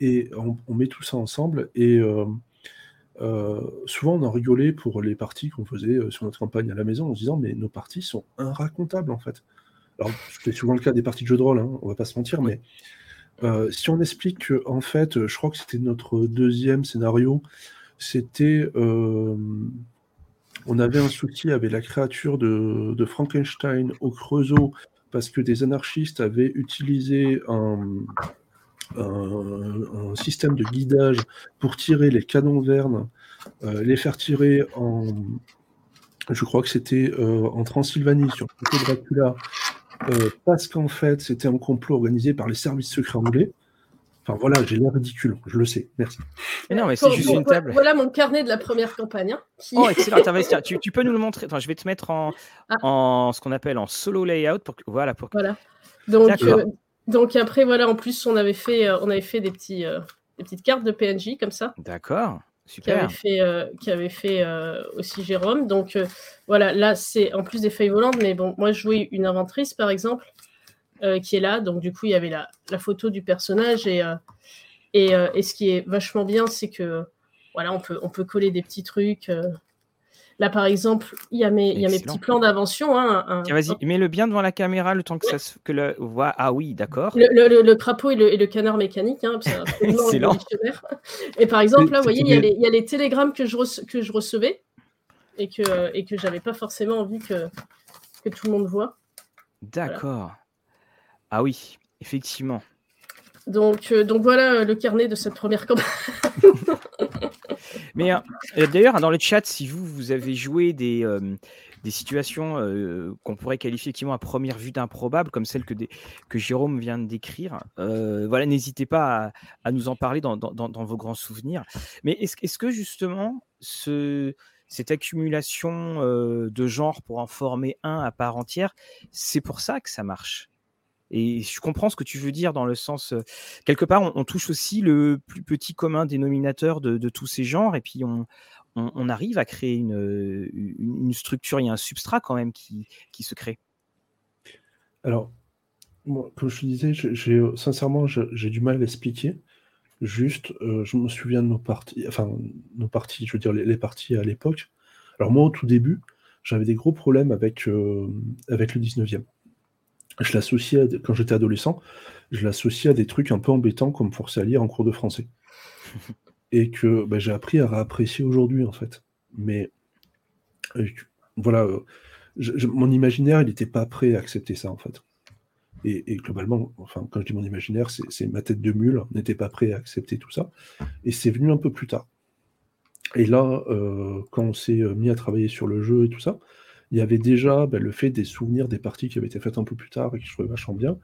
[0.00, 2.26] Et on, met tout ça ensemble, et euh,
[3.20, 6.84] euh, souvent on en rigolait pour les parties qu'on faisait sur notre campagne à la
[6.84, 9.42] maison, en se disant, mais nos parties sont inracontables, en fait.
[9.98, 10.12] Alors,
[10.44, 12.18] c'est souvent le cas des parties de jeux de rôle, hein, on va pas se
[12.18, 12.60] mentir, mais
[13.70, 17.42] si on explique que, en fait, je crois que c'était notre deuxième scénario,
[17.98, 18.70] c'était
[20.66, 24.72] on avait un souci avec la créature de, Frankenstein au Creusot
[25.10, 27.84] parce que des anarchistes avaient utilisé un,
[30.14, 31.18] système de guidage
[31.58, 33.08] pour tirer les canons vernes,
[33.64, 35.08] euh, les faire tirer en,
[36.30, 39.34] je crois que c'était euh, en Transylvanie sur le Dracula,
[40.10, 43.50] euh, parce qu'en fait c'était un complot organisé par les services secrets anglais.
[44.28, 46.18] Enfin voilà, j'ai l'air ridicule, je le sais, merci.
[46.70, 47.70] non, mais c'est juste une table.
[47.70, 49.34] Voilà mon carnet de la première campagne.
[49.34, 49.40] Hein,
[49.74, 50.20] oh, excellent,
[50.62, 51.46] tu, tu, peux nous le montrer.
[51.46, 52.32] Enfin, je vais te mettre en,
[52.68, 52.74] ah.
[52.82, 54.58] en ce qu'on appelle en solo layout.
[54.58, 55.28] Pour, voilà, pour...
[55.32, 55.56] voilà.
[56.08, 56.64] Donc, euh,
[57.06, 60.00] donc après, voilà, en plus, on avait fait, euh, on avait fait des, petits, euh,
[60.38, 61.72] des petites cartes de PNJ comme ça.
[61.78, 62.40] D'accord.
[62.64, 62.94] Super.
[62.94, 64.44] Qui avait fait, qui avait fait
[64.96, 65.68] aussi Jérôme.
[65.68, 65.96] Donc
[66.48, 69.72] voilà, là, c'est en plus des feuilles volantes, mais bon, moi, je jouais une inventrice,
[69.72, 70.26] par exemple.
[71.02, 71.60] Euh, qui est là.
[71.60, 73.86] Donc, du coup, il y avait la, photo du personnage.
[73.86, 74.14] Et, euh,
[74.96, 77.04] euh, et, ce qui est vachement bien, c'est que
[77.54, 79.30] voilà, on peut, on peut coller des petits trucs.
[80.38, 82.98] Là, par exemple, il y a mes, il y a mes petits plans d'invention.
[82.98, 86.34] Hein, Vas-y, mets-le bien devant la caméra le temps que ça se, que le voit.
[86.36, 87.12] Ah oui, d'accord.
[87.14, 89.24] Le, crapaud et le, canard mécanique.
[89.24, 89.38] Hein,
[89.80, 90.36] Excellent.
[91.38, 93.32] Et par exemple, là, vous voyez, il y, a les, il y, a les, télégrammes
[93.32, 94.62] que je, que je recevais
[95.38, 97.48] et que, et que j'avais pas forcément envie que,
[98.24, 98.98] que tout le monde voit.
[99.62, 100.32] D'accord.
[101.38, 102.62] Ah oui, effectivement.
[103.46, 105.84] Donc, euh, donc voilà le carnet de cette première campagne.
[107.94, 111.36] Mais euh, d'ailleurs, dans le chat, si vous, vous avez joué des, euh,
[111.84, 112.56] des situations
[113.22, 115.74] qu'on pourrait qualifier effectivement à première vue d'improbables, comme celle que,
[116.30, 119.30] que Jérôme vient de décrire, voilà, n'hésitez pas
[119.62, 121.64] à, nous en parler dans, vos grands souvenirs.
[122.02, 124.34] Mais est-ce est que justement, ce,
[124.68, 128.74] cette accumulation de genres pour en former un à part entière,
[129.10, 130.48] c'est pour ça que ça marche?
[131.10, 133.14] Et je comprends ce que tu veux dire dans le sens,
[133.64, 137.80] quelque part, on, touche aussi le plus petit commun dénominateur de, tous ces genres, et
[137.80, 142.88] puis on, arrive à créer une, structure, il y a un substrat quand même qui,
[143.12, 143.58] qui se crée.
[145.04, 145.30] Alors,
[146.04, 146.92] comme je te disais,
[147.56, 149.40] sincèrement, j'ai du mal à l'expliquer.
[150.02, 152.30] Juste, je me souviens de nos parties, enfin,
[152.76, 154.70] nos parties, je veux dire, les, parties à l'époque.
[155.20, 156.00] Alors, moi, au tout début,
[156.42, 157.68] j'avais des gros problèmes avec,
[158.48, 159.22] avec le 19e
[160.20, 161.80] je l'associais, quand j'étais adolescent,
[162.30, 164.92] je l'associais à des trucs un peu embêtants comme forcer à lire en cours de
[164.92, 165.28] français.
[166.52, 169.02] Et que bah, j'ai appris à réapprécier aujourd'hui, en fait.
[169.36, 169.70] Mais
[170.76, 170.86] euh,
[171.36, 171.84] voilà, euh,
[172.68, 175.02] mon imaginaire, il n'était pas prêt à accepter ça, en fait.
[175.84, 179.48] Et, globalement, enfin, quand je dis mon imaginaire, c'est ma tête de mule, n'était pas
[179.48, 180.50] prêt à accepter tout ça.
[181.04, 182.08] Et c'est venu un peu plus tard.
[183.14, 186.40] Et là, euh, quand on s'est mis à travailler sur le jeu et tout ça,
[186.90, 189.58] il y avait déjà ben, le fait des souvenirs des parties qui avaient été faites
[189.58, 190.98] un peu plus tard et qui je trouvais vachement bien.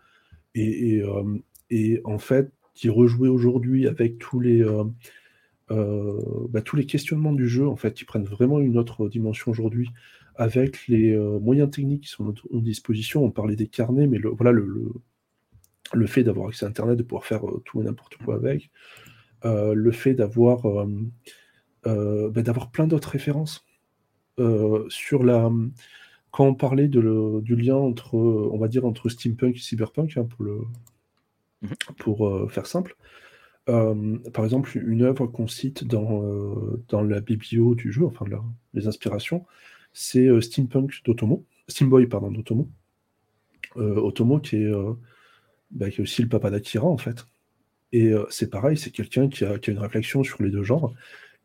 [0.54, 1.38] Et, euh,
[1.70, 4.84] et, en fait, qui rejouer aujourd'hui avec tous les, euh,
[5.70, 9.50] euh, ben, tous les questionnements du jeu, en fait, qui prennent vraiment une autre dimension
[9.50, 9.90] aujourd'hui,
[10.34, 13.24] avec les moyens techniques qui sont à notre disposition.
[13.24, 14.92] On parlait des carnets, mais le, voilà, le,
[15.92, 18.70] le, fait d'avoir accès à Internet, de pouvoir faire tout et n'importe quoi avec,
[19.44, 20.86] le fait d'avoir
[21.84, 23.66] bah, d'avoir plein d'autres références.
[24.88, 25.50] Sur la
[26.30, 30.24] quand on parlait de du lien entre, on va dire, entre steampunk et cyberpunk, hein,
[30.24, 30.60] pour le
[31.62, 31.68] mmh
[31.98, 32.96] pour, faire simple,
[33.66, 36.24] par exemple, une œuvre qu'on cite dans,
[36.88, 38.24] dans la biblio du jeu, enfin
[38.74, 39.46] les inspirations,
[39.92, 42.68] c'est, Steampunk d'Otomo Steamboy pardon, d'Otomo.
[43.76, 44.72] Otomo qui est,
[45.70, 47.26] bah, qui est aussi le papa d'Akira, en fait.
[47.92, 50.94] Et c'est pareil, c'est quelqu'un qui a qui a une réflexion sur les deux genres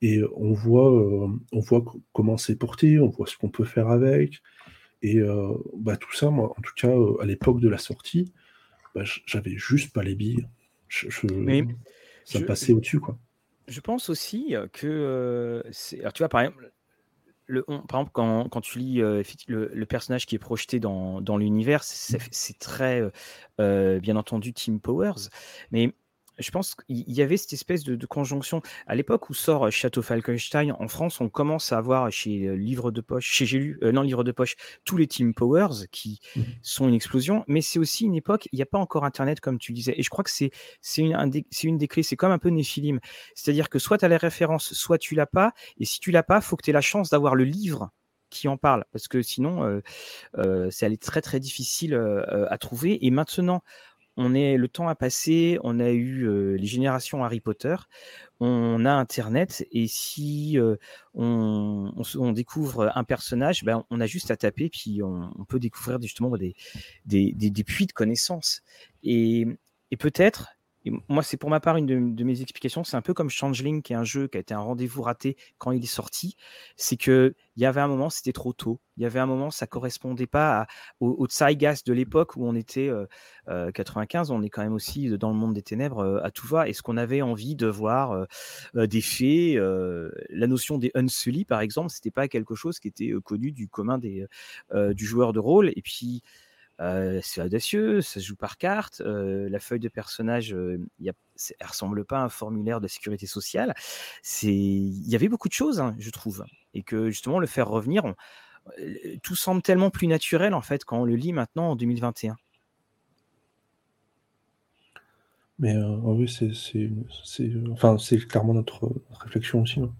[0.01, 1.83] et on voit, on voit
[2.13, 4.41] comment c'est porté, on voit ce qu'on peut faire avec
[5.01, 5.19] et
[5.75, 8.33] bah, tout ça, moi, en tout cas, à l'époque de la sortie,
[8.95, 10.47] bah, j'avais juste pas les billes.
[10.88, 11.07] Je
[12.25, 13.17] ça passait au-dessus, quoi.
[13.67, 15.62] Je pense aussi que,
[15.99, 16.71] alors tu vois, par exemple,
[17.47, 21.83] le par exemple, quand quand tu lis, le personnage qui est projeté dans dans l'univers,
[21.83, 23.03] c'est c'est très,
[23.57, 25.29] bien entendu Team Powers,
[25.71, 25.93] mais
[26.38, 28.62] je pense qu'il y avait cette espèce de, conjonction.
[28.86, 32.56] À l'époque où sort euh, Château Falkenstein, en France, on commence à avoir chez euh,
[32.56, 35.88] Livre de Poche, chez J'ai lu, euh, non, Livre de Poche, tous les Team Powers
[35.91, 37.43] qui mmh sont une explosion.
[37.47, 39.93] Mais c'est aussi une époque, il n'y a pas encore Internet, comme tu disais.
[39.97, 40.52] Et je crois que c'est
[40.97, 42.04] une, un des, une des clés.
[42.04, 43.00] C'est comme un peu Néphilim.
[43.36, 45.54] C'est-à-dire que soit tu as les références, soit tu l'as pas.
[45.78, 47.91] Et si tu l'as pas, faut que tu aies la chance d'avoir le livre
[48.30, 49.82] qui en parle, parce que sinon,
[50.38, 51.95] euh, c'est allé très très difficile
[52.50, 53.06] à trouver.
[53.06, 53.63] Et maintenant,
[54.17, 57.75] on est, le temps a passé, on a eu les générations Harry Potter,
[58.39, 60.58] on a Internet, et si
[61.13, 66.36] on, découvre un personnage, ben, on a juste à taper, puis on, peut découvrir justement
[66.38, 66.56] des,
[67.06, 68.62] des, puits de connaissances.
[69.03, 69.45] Et,
[69.91, 70.56] et peut-être,
[71.08, 72.84] moi, c'est pour ma part une de, mes explications.
[72.84, 75.38] C'est un peu comme Changeling, qui est un jeu qui a été un rendez-vous raté
[75.58, 76.36] quand il est sorti.
[76.76, 78.80] C'est que il y avait un moment, c'était trop tôt.
[78.97, 80.67] Il y avait un moment, ça correspondait pas
[81.00, 82.91] au, au de l'époque où on était
[83.47, 84.32] 95.
[84.32, 86.67] On est quand même aussi dans le monde des ténèbres à tout va.
[86.67, 88.28] Est-ce qu'on avait envie de voir
[88.73, 89.60] des fées
[90.30, 93.97] La notion des Unsully, par exemple, c'était pas quelque chose qui était connu du commun
[93.97, 94.26] des,
[94.73, 95.71] du joueur de rôle.
[95.76, 96.23] Et puis
[96.79, 99.01] c'est audacieux, ça se joue par carte.
[99.03, 100.55] la feuille de personnage,
[100.99, 101.13] y a,
[101.59, 103.73] elle ressemble pas à un formulaire de sécurité sociale.
[104.21, 107.67] C'est, il y avait beaucoup de choses, hein, je trouve, et que justement le faire
[107.67, 108.13] revenir,
[109.23, 112.35] tout semble tellement plus naturel en fait quand on le lit maintenant en 2021.
[115.59, 116.91] Mais oui, c'est,
[117.71, 119.79] enfin, c'est clairement notre réflexion aussi.
[119.79, 119.91] Hein.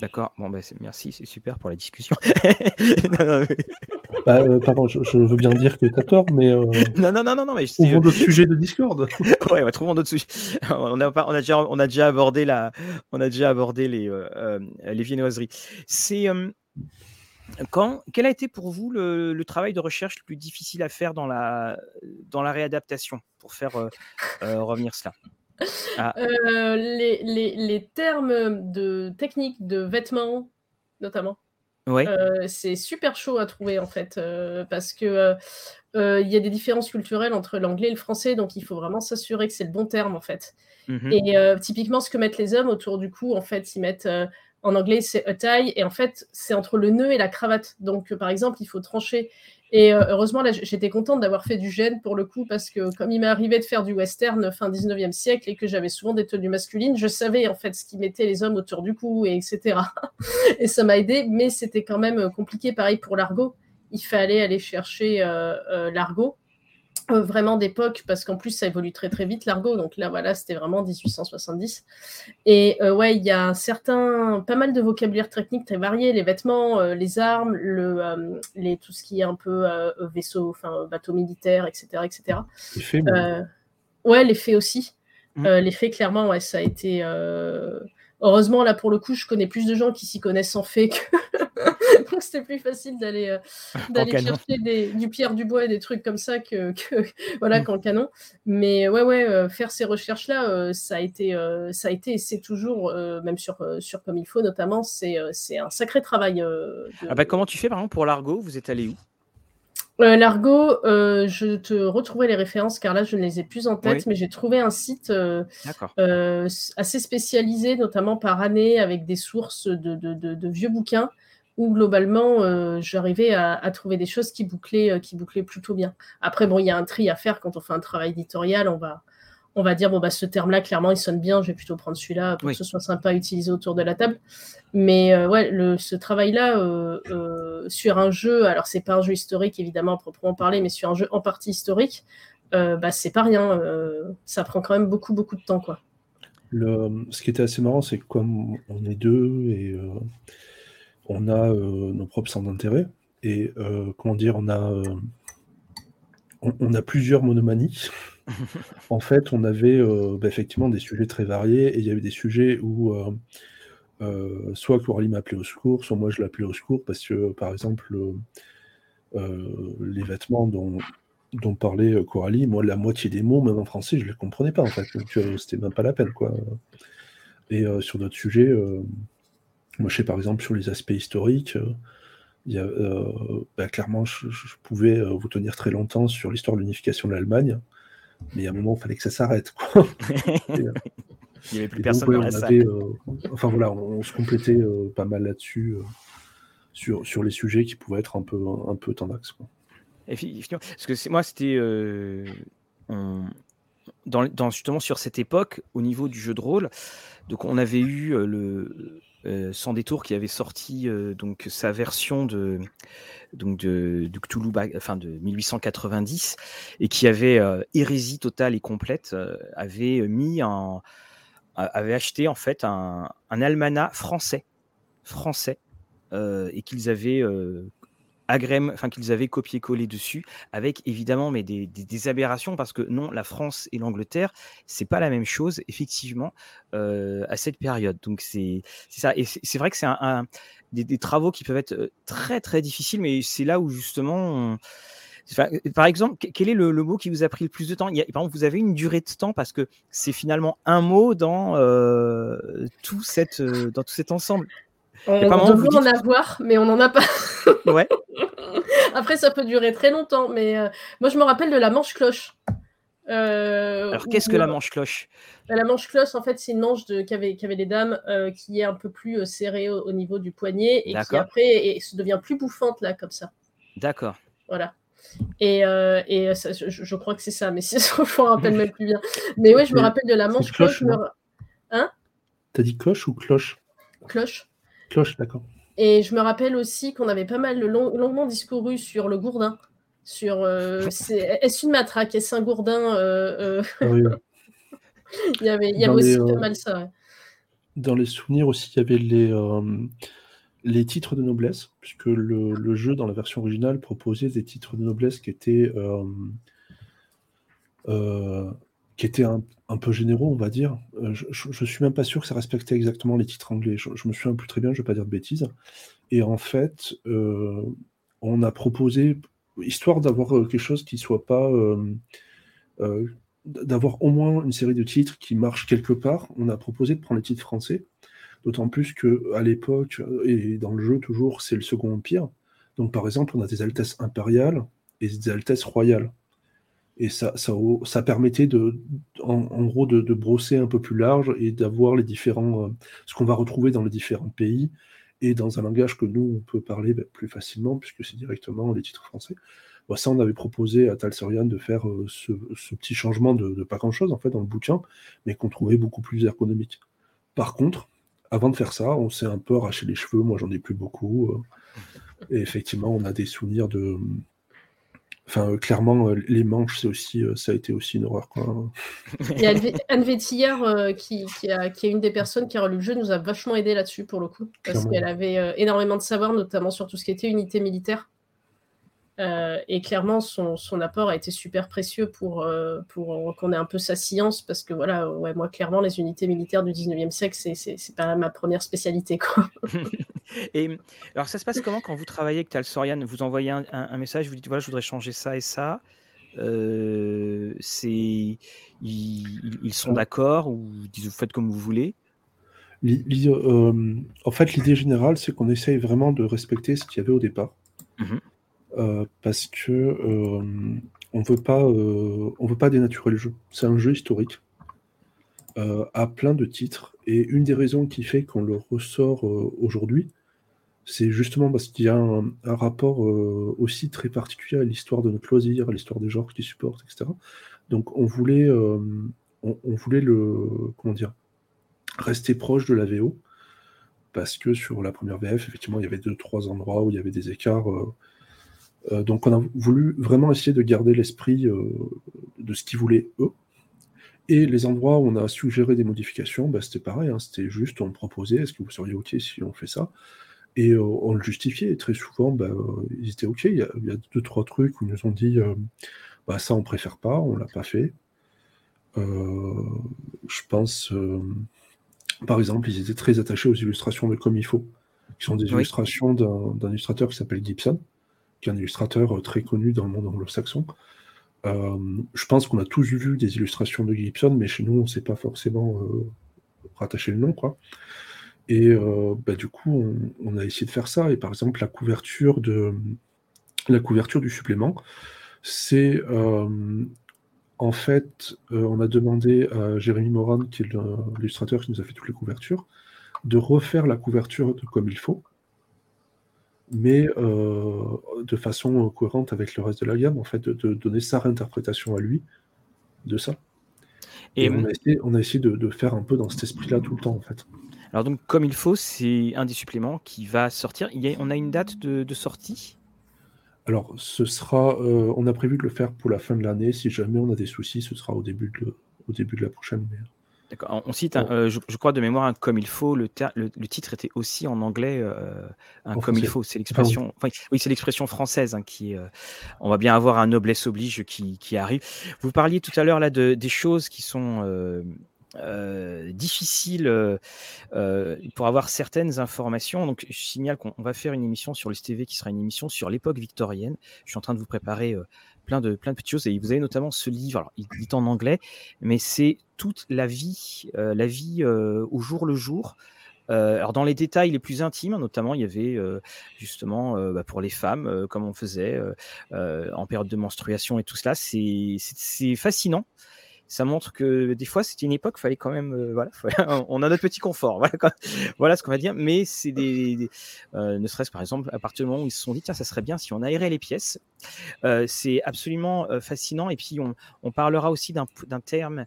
[0.00, 2.16] D'accord, bon, bah, merci, c'est super pour la discussion.
[4.28, 6.50] Bah, euh, pardon, je, veux bien dire que tu as tort, mais.
[6.50, 6.66] Euh,
[6.98, 7.64] non, non, non, non, non, mais.
[7.64, 9.08] Trouvons d'autres sujets de Discord.
[9.50, 10.26] ouais, ouais, trouvons d'autres sujets.
[10.70, 12.70] On a, on, a déjà, on a déjà abordé, la,
[13.10, 15.48] on a déjà abordé les, euh, les viennoiseries.
[15.86, 16.26] C'est.
[17.70, 21.14] quand, quel a été pour vous le, travail de recherche le plus difficile à faire
[21.14, 21.78] dans la,
[22.26, 23.72] dans la réadaptation pour faire
[24.42, 25.14] revenir cela?
[25.96, 26.12] Ah.
[26.18, 30.50] Euh, les, les, les, termes de technique de vêtements,
[31.00, 31.38] notamment.
[31.88, 32.06] Ouais.
[32.06, 35.34] Euh, c'est super chaud à trouver en fait, euh, parce que
[35.94, 39.00] il y a des différences culturelles entre l'anglais et le français, donc il faut vraiment
[39.00, 40.54] s'assurer que c'est le bon terme en fait.
[40.86, 44.08] Mmh et typiquement, ce que mettent les hommes autour du cou, en fait, ils mettent
[44.62, 47.76] en anglais c'est a tie, et en fait, c'est entre le nœud et la cravate.
[47.80, 49.30] Donc, par exemple, il faut trancher
[49.70, 52.94] et euh, heureusement, là, j'étais contente d'avoir fait du gène pour le coup, parce que
[52.96, 56.14] comme il m'est arrivé de faire du western fin 19e siècle et que j'avais souvent
[56.14, 59.26] des tenues masculines, je savais en fait ce qui mettait les hommes autour du cou,
[59.26, 59.80] et etc.
[60.58, 62.72] et ça m'a aidé, mais c'était quand même compliqué.
[62.72, 63.54] Pareil pour l'argot.
[63.90, 66.36] Il fallait aller chercher euh, euh, l'argot.
[67.10, 70.34] Euh, vraiment d'époque, parce qu'en plus ça évolue très très vite l'argot, donc là voilà,
[70.34, 71.86] c'était vraiment 1870.
[72.44, 76.12] Et euh, ouais, il y a un certain, pas mal de vocabulaire technique très varié,
[76.12, 79.66] les vêtements, euh, les armes, le, les, tout ce qui est un peu
[80.14, 82.02] vaisseau, enfin bateau militaire, etc.
[82.04, 82.40] etc.
[82.76, 83.04] Les faits,
[84.04, 84.94] ouais, les faits aussi.
[85.36, 85.46] Mmh.
[85.46, 87.02] les faits, clairement, ouais, ça a été.
[88.20, 90.88] Heureusement, là pour le coup, je connais plus de gens qui s'y connaissent en fait
[90.88, 91.38] que,
[92.10, 93.38] donc c'était plus facile d'aller euh,
[93.90, 96.74] d'aller chercher des, du pierre du bois et des trucs comme ça que,
[97.40, 97.64] voilà mm.
[97.64, 98.08] qu'en canon.
[98.44, 101.36] Mais ouais ouais, euh, faire ces recherches là, euh, ça a été
[101.72, 105.58] ça a été et c'est toujours même sur sur comme il faut notamment, c'est c'est
[105.58, 106.42] un sacré travail.
[107.08, 108.40] Ah bah, comment tu fais par exemple pour l'argot?
[108.40, 108.94] Vous êtes allé où?
[109.98, 114.06] L'argot, je te retrouverai les références car là je ne les ai plus en tête,
[114.06, 115.12] mais j'ai trouvé un site
[115.96, 121.10] assez spécialisé, notamment par année, avec des sources de, de, de vieux bouquins
[121.58, 125.92] où globalement, euh, j'arrivais à, trouver des choses qui bouclaient, euh, qui bouclaient plutôt bien.
[126.20, 128.68] Après, bon, il y a un tri à faire quand on fait un travail éditorial.
[128.68, 129.02] On va,
[129.58, 131.96] on va dire, bon, bah, ce terme-là, clairement, il sonne bien, je vais plutôt prendre
[131.96, 134.18] celui-là pour que ce soit sympa à utiliser autour de la table.
[134.72, 136.56] Mais euh, ouais, le, ce travail-là,
[137.68, 140.90] sur un jeu, alors c'est pas un jeu historique, évidemment, à proprement parler, mais sur
[140.90, 142.04] un jeu en partie historique,
[142.52, 143.60] bah, c'est pas rien.
[144.24, 145.80] ça prend quand même beaucoup, beaucoup de temps, quoi.
[146.50, 149.90] Le, ce qui était assez marrant, c'est que comme on est deux et euh,
[151.06, 152.86] on a euh, nos propres centres d'intérêt,
[153.22, 154.82] et euh, comment dire, on a,
[156.40, 157.88] on, a plusieurs monomanies.
[158.90, 159.80] en fait, on avait
[160.18, 162.94] bah, effectivement des sujets très variés, et il y avait des sujets où
[164.54, 167.96] soit Coralie m'appelait au secours, soit moi je l'appelais au secours, parce que par exemple,
[169.14, 170.78] les vêtements dont
[171.32, 174.16] dont parlait euh, Coralie, moi, la moitié des mots, même en français, je ne les
[174.16, 174.86] comprenais pas, en fait.
[174.94, 176.34] Donc, euh, c'était même pas la peine, quoi.
[177.50, 178.52] Et euh, sur d'autres sujets,
[179.78, 181.56] moi, je sais, par exemple, sur les aspects historiques,
[182.46, 182.58] y
[183.56, 184.28] bah, clairement, je,
[184.62, 187.60] pouvais vous tenir très longtemps sur l'histoire de l'unification de l'Allemagne,
[188.34, 189.86] mais il y a un moment, il fallait que ça s'arrête, quoi.
[190.48, 190.72] il
[191.52, 192.66] n'y avait plus personne dans la salle.
[193.32, 194.58] enfin, voilà, on, se complétait
[194.94, 195.76] pas mal là-dessus,
[196.72, 199.46] sur, sur les sujets qui pouvaient être un peu, un peu tendax, quoi.
[200.08, 201.56] Parce que moi, c'était.
[201.58, 202.24] Euh,
[204.06, 206.70] dans, justement sur cette époque, au niveau du jeu de rôle,
[207.28, 212.24] donc on avait eu euh, le euh, Sans détour qui avait sorti donc sa version
[212.24, 212.60] de
[213.32, 216.36] donc de, Cthulhu, enfin de 1890
[216.80, 217.40] et qui avait
[217.74, 219.14] hérésie totale et complète,
[219.54, 220.80] avait mis un,
[221.56, 224.44] avait acheté en fait un, un almanach français,
[225.02, 225.58] français,
[226.12, 227.22] et qu'ils avaient
[228.28, 233.68] enfin qu'ils avaient copié-collé dessus, avec évidemment mais des, aberrations parce que non, la France
[233.72, 234.32] et l'Angleterre,
[234.66, 236.32] c'est pas la même chose effectivement
[236.74, 237.98] euh, à cette période.
[238.02, 240.26] Donc c'est ça, et c'est vrai que c'est un,
[240.72, 244.58] des, travaux qui peuvent être euh, très très difficiles, mais c'est là où justement
[245.74, 247.88] par exemple, quel est le, mot qui vous a pris le plus de temps?
[247.88, 251.14] Il Par exemple, vous avez une durée de temps parce que c'est finalement un mot
[251.14, 252.38] dans, euh,
[252.82, 254.48] tout, cette, dans tout cet ensemble.
[255.06, 257.04] On, devrait en avoir, mais on n'en a pas.
[257.66, 257.88] ouais.
[258.94, 260.68] Après, ça peut durer très longtemps, mais euh,
[261.00, 262.36] moi, je me rappelle de la manche-cloche.
[263.08, 265.08] Euh, Alors, qu'est-ce que la manche-cloche
[265.48, 268.64] bah, La manche-cloche, en fait, c'est une manche qu'avaient qu les dames euh, qui est
[268.64, 272.36] un peu plus serrée au, niveau du poignet et qui après et, se devient plus
[272.36, 273.30] bouffante, là, comme ça.
[273.76, 274.16] D'accord.
[274.48, 274.74] Voilà.
[275.40, 279.00] Et, et je, crois que c'est ça, mais si je me rappelle même plus bien.
[279.36, 280.84] Mais oui, je me rappelle de la manche-cloche.
[281.70, 281.90] Hein?
[282.52, 283.58] T'as dit cloche ou cloche?
[284.06, 284.47] Cloche.
[284.88, 285.42] Cloche, d'accord.
[285.76, 289.58] Et je me rappelle aussi qu'on avait pas mal longuement discouru sur le gourdin.
[290.02, 294.16] Sur euh, est-ce une matraque, est-ce un gourdin euh, euh, ah
[295.40, 296.90] Il y avait, il y avait aussi pas mal ça.
[297.76, 299.32] Dans les souvenirs aussi, il y avait les,
[300.64, 304.76] les titres de noblesse, puisque le, le, jeu dans la version originale proposait des titres
[304.76, 305.72] de noblesse qui étaient
[308.98, 309.42] qui étaient un,
[309.80, 310.76] peu généraux, on va dire.
[311.00, 313.76] Euh, je, ne suis même pas sûr que ça respectait exactement les titres anglais.
[313.78, 315.46] Je, me souviens plus très bien, je vais pas dire de bêtises.
[316.10, 317.62] Et en fait, euh,
[318.20, 319.20] on a proposé,
[319.58, 321.48] histoire d'avoir euh, quelque chose qui soit pas,
[323.44, 327.00] d'avoir au moins une série de titres qui marchent quelque part, on a proposé de
[327.00, 327.86] prendre les titres français.
[328.44, 332.28] D'autant plus que à l'époque et dans le jeu toujours, c'est le Second Empire.
[332.76, 334.64] Donc par exemple, on a des altesses impériales
[335.00, 336.12] et des altesses royales
[336.98, 338.76] et ça, ça, permettait de,
[339.22, 342.68] en, gros de, brosser un peu plus large et d'avoir les différents, euh,
[343.06, 344.70] ce qu'on va retrouver dans les différents pays
[345.20, 348.72] et dans un langage que nous on peut parler ben, plus facilement puisque c'est directement
[348.72, 349.36] les titres français.
[349.88, 352.32] Bon, ça, on avait proposé à Talsorian de faire euh, ce,
[352.74, 354.82] petit changement de, pas grand chose en fait dans le bouquin,
[355.24, 356.80] mais qu'on trouvait beaucoup plus ergonomique.
[357.36, 357.88] Par contre,
[358.30, 360.22] avant de faire ça, on s'est un peu arraché les cheveux.
[360.22, 361.30] Moi, j'en ai plus beaucoup.
[361.30, 361.42] Euh,
[362.30, 363.96] et effectivement, on a des souvenirs de
[365.28, 368.30] Enfin, euh, clairement, euh, les manches, c'est aussi, euh, ça a été aussi une horreur.
[368.30, 368.70] Quoi.
[369.36, 369.46] Et
[369.88, 372.94] Anne Vétillard, qui, qui, a, qui, est une des personnes qui a relu le jeu,
[372.94, 376.70] nous a vachement aidé là-dessus pour le coup, parce qu'elle avait énormément de savoir, notamment
[376.70, 378.08] sur tout ce qui était unité militaire.
[379.18, 383.56] Euh, et clairement, son, son, apport a été super précieux pour, euh, pour qu'on ait
[383.56, 387.10] un peu sa science, parce que voilà, ouais, moi, clairement, les unités militaires du 19e
[387.10, 389.18] siècle, c'est pas ma première spécialité.
[389.18, 389.50] Quoi.
[390.54, 390.78] et
[391.16, 393.00] alors, ça se passe comment quand vous travaillez avec Talsorian?
[393.04, 395.80] Vous envoyez un, un, message, vous dites voilà, je voudrais changer ça et ça.
[396.36, 398.38] Euh, c'est ils,
[399.62, 401.94] ils, sont d'accord ou ils vous faites comme vous voulez?
[402.84, 407.12] Euh, En fait, l'idée générale, c'est qu'on essaye vraiment de respecter ce qu'il y avait
[407.12, 407.54] au départ.
[407.98, 408.18] Mmh
[408.76, 410.42] euh, parce que euh,
[411.14, 413.32] on veut pas, euh, veut pas dénaturer le jeu.
[413.50, 414.40] C'est un jeu historique
[415.92, 420.06] à plein de titres, et une des raisons qui fait qu'on le ressort aujourd'hui,
[420.84, 425.28] c'est justement parce qu'il y a un, rapport aussi très particulier à l'histoire de notre
[425.28, 427.10] loisir, à l'histoire des genres qui supportent, etc.
[427.70, 428.48] Donc on voulait,
[431.98, 433.18] rester proche de la VO,
[434.12, 436.94] parce que sur la première VF, effectivement, il y avait deux, trois endroits où il
[436.94, 437.66] y avait des écarts
[438.92, 441.70] euh, donc on a voulu vraiment essayer de garder l'esprit euh,
[442.38, 443.30] de ce qu'ils voulaient eux.
[444.28, 447.80] Et les endroits où on a suggéré des modifications, bah, c'était pareil, hein, c'était juste,
[447.80, 449.90] on proposait, est-ce que vous seriez OK si on fait ça?
[450.56, 452.50] Et on le justifiait, et très souvent, bah,
[453.00, 453.44] ils étaient OK.
[453.44, 453.68] Il y, a,
[454.12, 455.38] deux, trois trucs où ils nous ont dit,
[456.26, 457.92] bah, ça on préfère pas, on l'a pas fait.
[458.96, 460.92] je pense,
[462.26, 464.66] par exemple, ils étaient très attachés aux illustrations de Comme il faut,
[465.18, 467.78] qui sont des illustrations d'un illustrateur qui s'appelle Gibson,
[468.40, 470.66] qui est un illustrateur très connu dans le monde anglo-saxon.
[471.46, 471.78] Euh,
[472.14, 474.86] je pense qu'on a tous vu des illustrations de Gibson, mais chez nous, on ne
[474.86, 476.10] sait pas forcément euh,
[476.76, 477.32] rattacher le nom.
[477.32, 477.58] Quoi.
[478.48, 481.10] Et euh, bah, du coup, on, a essayé de faire ça.
[481.10, 482.74] Et par exemple, la couverture, de,
[483.68, 484.74] la couverture du supplément,
[485.42, 486.00] c'est
[487.60, 490.66] en fait, on a demandé à Jérémy Moran, qui est
[491.16, 492.66] l'illustrateur qui nous a fait toutes les couvertures,
[493.24, 495.24] de refaire la couverture comme il faut
[496.70, 501.00] mais euh, de façon cohérente avec le reste de la gamme, en fait, de, donner
[501.00, 502.22] sa réinterprétation à lui
[503.06, 503.34] de ça.
[504.36, 504.64] Et, on,
[505.14, 507.46] a essayé, de, faire un peu dans cet esprit-là tout le temps, en fait.
[507.92, 510.90] Alors donc, comme il faut, c'est un des suppléments qui va sortir.
[510.92, 512.76] Il y a, on a une date de, sortie?
[513.66, 516.72] Alors, ce sera, euh, on a prévu de le faire pour la fin de l'année.
[516.72, 518.76] Si jamais on a des soucis, ce sera au début de,
[519.08, 519.86] au début de la prochaine.
[519.90, 519.98] Mais...
[520.50, 520.82] D'accord.
[520.86, 522.96] On cite, euh, je, crois de mémoire, un comme il faut.
[522.96, 525.46] Le, le, titre était aussi en anglais, euh,
[525.84, 526.42] un comme il faut.
[526.42, 527.12] C'est l'expression.
[527.52, 528.96] oui, c'est l'expression française hein, qui.
[528.96, 529.06] Euh,
[529.60, 531.82] on va bien avoir un noblesse oblige qui, qui arrive.
[532.22, 534.42] Vous parliez tout à l'heure là de, des choses qui sont
[536.12, 537.18] difficiles
[538.34, 539.86] pour avoir certaines informations.
[539.86, 542.68] Donc, je signale qu'on va faire une émission sur le STV qui sera une émission
[542.68, 543.76] sur l'époque victorienne.
[544.04, 544.96] Je suis en train de vous préparer
[545.48, 546.26] plein de, plein de petites choses.
[546.28, 548.38] Et vous avez notamment ce livre, alors il est en anglais,
[548.80, 552.76] mais c'est toute la vie, euh, la vie euh, au jour le jour.
[553.30, 555.76] Euh, alors dans les détails les plus intimes, notamment, il y avait
[556.36, 558.80] justement bah, pour les femmes, comme on faisait
[559.32, 561.14] en période de menstruation et tout cela.
[561.14, 562.84] C'est fascinant
[563.48, 566.10] ça montre que des fois c'était une époque, fallait quand même, euh, voilà,
[566.68, 567.62] on a notre petit confort,
[568.38, 568.94] voilà, ce qu'on va dire.
[568.94, 570.10] Mais c'est des,
[570.54, 572.54] euh, ne serait-ce par exemple à partir du moment où ils se sont dit tiens
[572.54, 573.98] ça serait bien si on aérait les pièces,
[574.64, 576.50] euh, c'est absolument fascinant.
[576.50, 578.06] Et puis on, on parlera aussi d'un
[578.40, 578.84] terme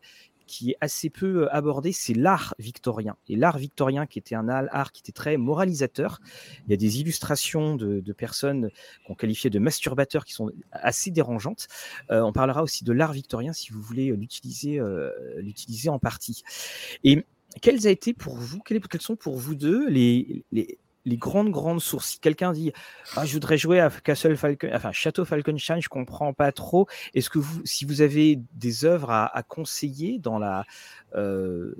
[0.51, 3.15] qui est assez peu euh, abordé, c'est l'art victorien.
[3.29, 6.19] Et l'art victorien, qui était un art qui était très moralisateur,
[6.67, 8.69] il y a des illustrations de, personnes
[9.07, 11.69] qu'on qualifiait de masturbateurs qui sont assez dérangeantes.
[12.11, 16.43] Euh, on parlera aussi de l'art victorien si vous voulez l'utiliser, euh, l'utiliser en partie.
[17.05, 17.25] Et
[17.61, 20.43] quels a été pour vous, quels, sont pour vous deux les,
[21.05, 22.09] les grandes, grandes sources.
[22.09, 22.71] Si quelqu'un dit
[23.15, 26.87] ah, Je voudrais jouer à Castle Falcon, enfin Château Falkenstein, je comprends pas trop.
[27.13, 30.65] Est-ce que vous, si vous avez des œuvres à, conseiller dans la
[31.15, 31.75] euh,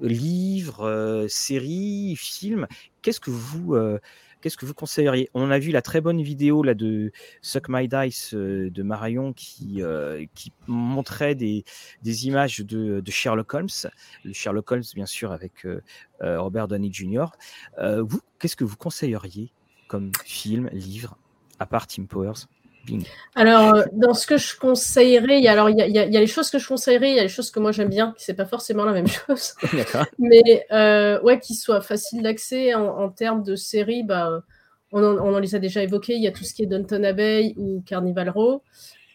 [0.00, 2.66] livre, euh, série, film,
[3.02, 3.74] qu'est-ce que vous.
[3.74, 3.98] Euh,
[4.40, 5.28] Qu'est-ce que vous conseilleriez?
[5.34, 7.12] On a vu la très bonne vidéo là, de
[7.42, 10.24] Suck My Dice euh, de Marion qui, euh,
[10.66, 11.64] montrait des,
[12.26, 13.68] images de, Sherlock Holmes.
[14.32, 15.80] Sherlock Holmes, bien sûr, avec euh,
[16.20, 17.26] Robert Downey Jr.
[18.38, 19.52] qu'est-ce que vous conseilleriez
[19.88, 21.18] comme film, livre,
[21.58, 22.46] à part Team Powers?
[23.34, 26.26] Alors, euh, dans ce que je conseillerais, il y, a, alors, il, y a, les
[26.26, 28.34] choses que je conseillerais, il y a les choses que moi j'aime bien, qui c'est
[28.34, 29.54] pas forcément la même chose.
[30.18, 34.42] Mais euh, ouais, qui soit facile d'accès en, termes de séries, bah,
[34.92, 36.14] on, en, les a déjà évoqués.
[36.14, 38.62] Il y a tout ce qui est Downton Abbey ou Carnival Row.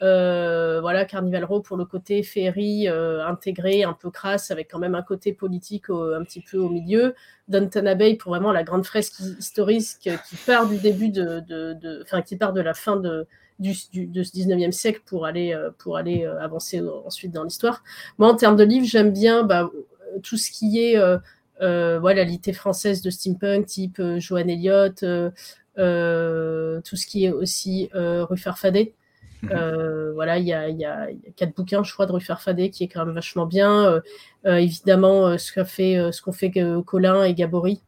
[0.01, 4.95] Euh, voilà, Carnival Row pour le côté féerie intégré, un peu crasse, avec quand même
[4.95, 7.15] un côté politique un petit peu au milieu.
[7.47, 12.37] Downton Abbey pour vraiment la grande fresque historique qui part du début de, enfin qui
[12.37, 13.27] part de la fin de
[13.59, 17.83] du, de ce 19e siècle pour aller, euh, pour aller euh, avancer ensuite dans l'histoire.
[18.17, 19.69] Moi, en termes de livres, j'aime bien bah,
[20.23, 21.19] tout ce qui est euh,
[21.99, 28.53] voilà, la littérature française de steampunk, type Joanne Elliott, tout ce qui est aussi Ruffer
[28.55, 28.93] Fadet.
[29.43, 30.11] Mhm.
[30.13, 32.87] voilà, il y a, y, a, quatre bouquins, je crois, de Ruffer Fadet qui est
[32.87, 34.01] quand même vachement bien.
[34.45, 36.51] évidemment, ce qu'ont fait, ce qu'on fait
[36.85, 37.81] Colin et Gabory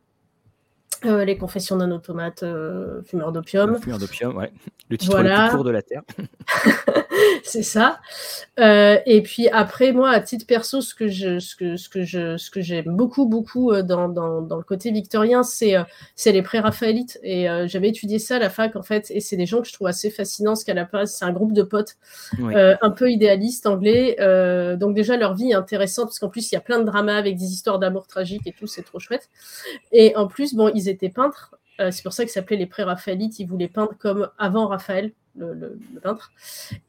[1.06, 3.80] euh, les confessions d'un automate euh, fumeur d'opium.
[3.80, 4.52] Fumeur d'opium, ouais.
[4.90, 6.04] Le titre le plus court de la Terre.
[7.44, 8.00] c'est ça.
[8.60, 12.04] Euh, et puis après, moi, à titre perso, ce que je, ce que, ce que
[12.04, 15.76] je, ce que j'aime beaucoup, beaucoup dans, dans, dans, le côté victorien, c'est,
[16.16, 17.20] c'est les pré-raphaélites.
[17.24, 19.74] Et j'avais étudié ça à la fac, en fait, et c'est des gens que je
[19.74, 21.96] trouve assez fascinants, ce qu'à la base, c'est un groupe de potes,
[22.40, 24.16] un peu idéalistes anglais.
[24.78, 27.18] donc déjà, leur vie est intéressante, parce qu'en plus, il y a plein de dramas
[27.18, 29.30] avec des histoires d'amour tragiques et tout, c'est trop chouette.
[29.92, 31.56] Et en plus, bon, ils étaient peintres.
[31.80, 33.40] Euh, c'est pour ça qu'ils s'appelaient les pré-raphaélites.
[33.40, 36.32] Ils voulaient peindre comme avant Raphaël, le, peintre.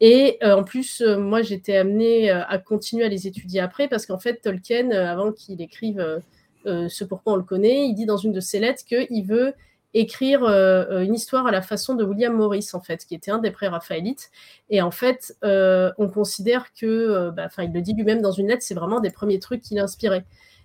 [0.00, 4.06] Et euh, en plus, euh, moi, j'étais amenée à continuer à les étudier après parce
[4.06, 6.20] qu'en fait, Tolkien, avant qu'il écrive
[6.64, 9.54] ce pourquoi on le connaît, il dit dans une de ses lettres qu'il veut
[9.94, 13.50] écrire une histoire à la façon de William Morris, en fait, qui était un des
[13.50, 14.30] pré-raphaélites.
[14.68, 18.62] Et en fait, on considère que, bah, enfin, il le dit lui-même dans une lettre,
[18.62, 20.24] c'est vraiment des premiers trucs qui l'inspiraient.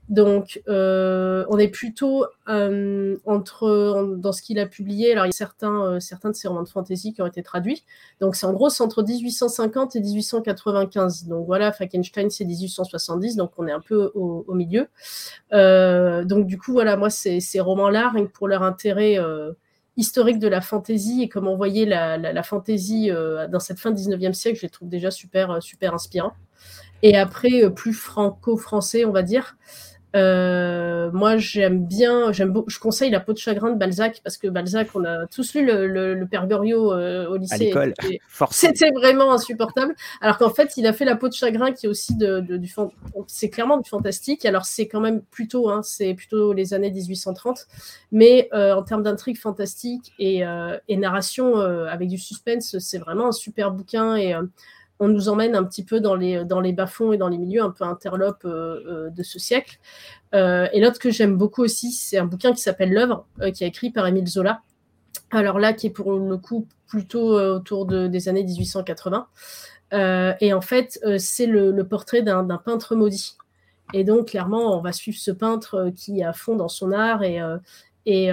[0.09, 5.13] Donc, euh, on est plutôt euh, entre dans ce qu'il a publié.
[5.13, 7.41] Alors, il y a certains, euh, certains de ses romans de fantasy qui ont été
[7.41, 7.85] traduits.
[8.19, 11.27] Donc, c'est en gros entre 1850 et 1895.
[11.27, 14.87] Donc voilà, Frankenstein c'est 1870, donc on est un peu au, milieu.
[15.51, 19.17] donc du coup voilà, moi ces, romans-là, pour leur intérêt
[19.95, 23.09] historique de la fantaisie et comment on voyait la, la, la fantaisie
[23.49, 26.33] dans cette fin 19e siècle, je les trouve déjà super super inspirants.
[27.01, 29.55] Et après plus franco-français, on va dire.
[30.15, 34.47] Euh, moi, j'aime bien, j'aime, je conseille La peau de chagrin de Balzac parce que
[34.47, 37.55] Balzac, on a tous lu le, le, Père Goriot euh, au lycée.
[37.55, 37.93] À l'école.
[38.51, 39.95] C'était vraiment insupportable.
[40.21, 42.71] Alors qu'en fait, il a fait La peau de chagrin qui est aussi de, du,
[43.27, 44.45] c'est clairement du fantastique.
[44.45, 47.67] Alors c'est quand même plutôt, hein, c'est plutôt les années 1830,
[48.11, 50.43] mais euh, en termes d'intrigue fantastique et,
[50.87, 54.35] et narration avec du suspense, c'est vraiment un super bouquin et
[54.99, 57.83] on nous emmène un petit peu dans les, bas-fonds et dans les milieux un peu
[57.83, 59.79] interlopes euh, euh, de ce siècle.
[60.33, 63.67] Euh, et l'autre que j'aime beaucoup aussi, c'est un bouquin qui s'appelle L'œuvre, qui est
[63.67, 64.61] écrit par Émile Zola.
[65.31, 69.27] Alors là, qui est pour le coup plutôt autour des années 1880.
[70.39, 73.37] et en fait, c'est le, portrait d'un peintre maudit.
[73.93, 77.23] Et donc, clairement, on va suivre ce peintre qui est à fond dans son art
[77.23, 77.39] et,
[78.05, 78.31] et,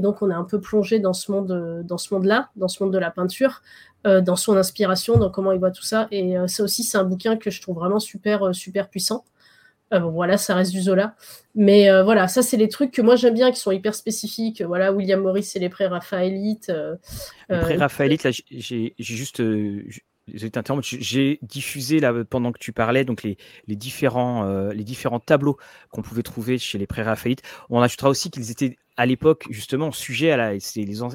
[0.00, 3.62] donc, on est un peu plongé dans ce monde-là, dans ce monde de la peinture,
[4.06, 6.06] dans son inspiration, dans comment il voit tout ça.
[6.10, 9.24] Et euh, ça aussi, c'est un bouquin que je trouve vraiment super, euh, super puissant.
[9.90, 11.14] voilà, ça reste du Zola.
[11.54, 14.62] Mais voilà, ça, c'est les trucs que moi j'aime bien, qui sont hyper spécifiques.
[14.62, 16.72] Voilà, William Morris et les pré-raphaélites.
[17.48, 19.42] les pré-raphaélites, là, j'ai juste.
[20.34, 23.36] J'ai diffusé là pendant que tu parlais donc les,
[23.68, 25.56] les différents les différents tableaux
[25.92, 27.42] qu'on pouvait trouver chez les pré-raphaélites.
[27.70, 30.60] On ajoutera aussi qu'ils étaient à l'époque justement sujet à la les,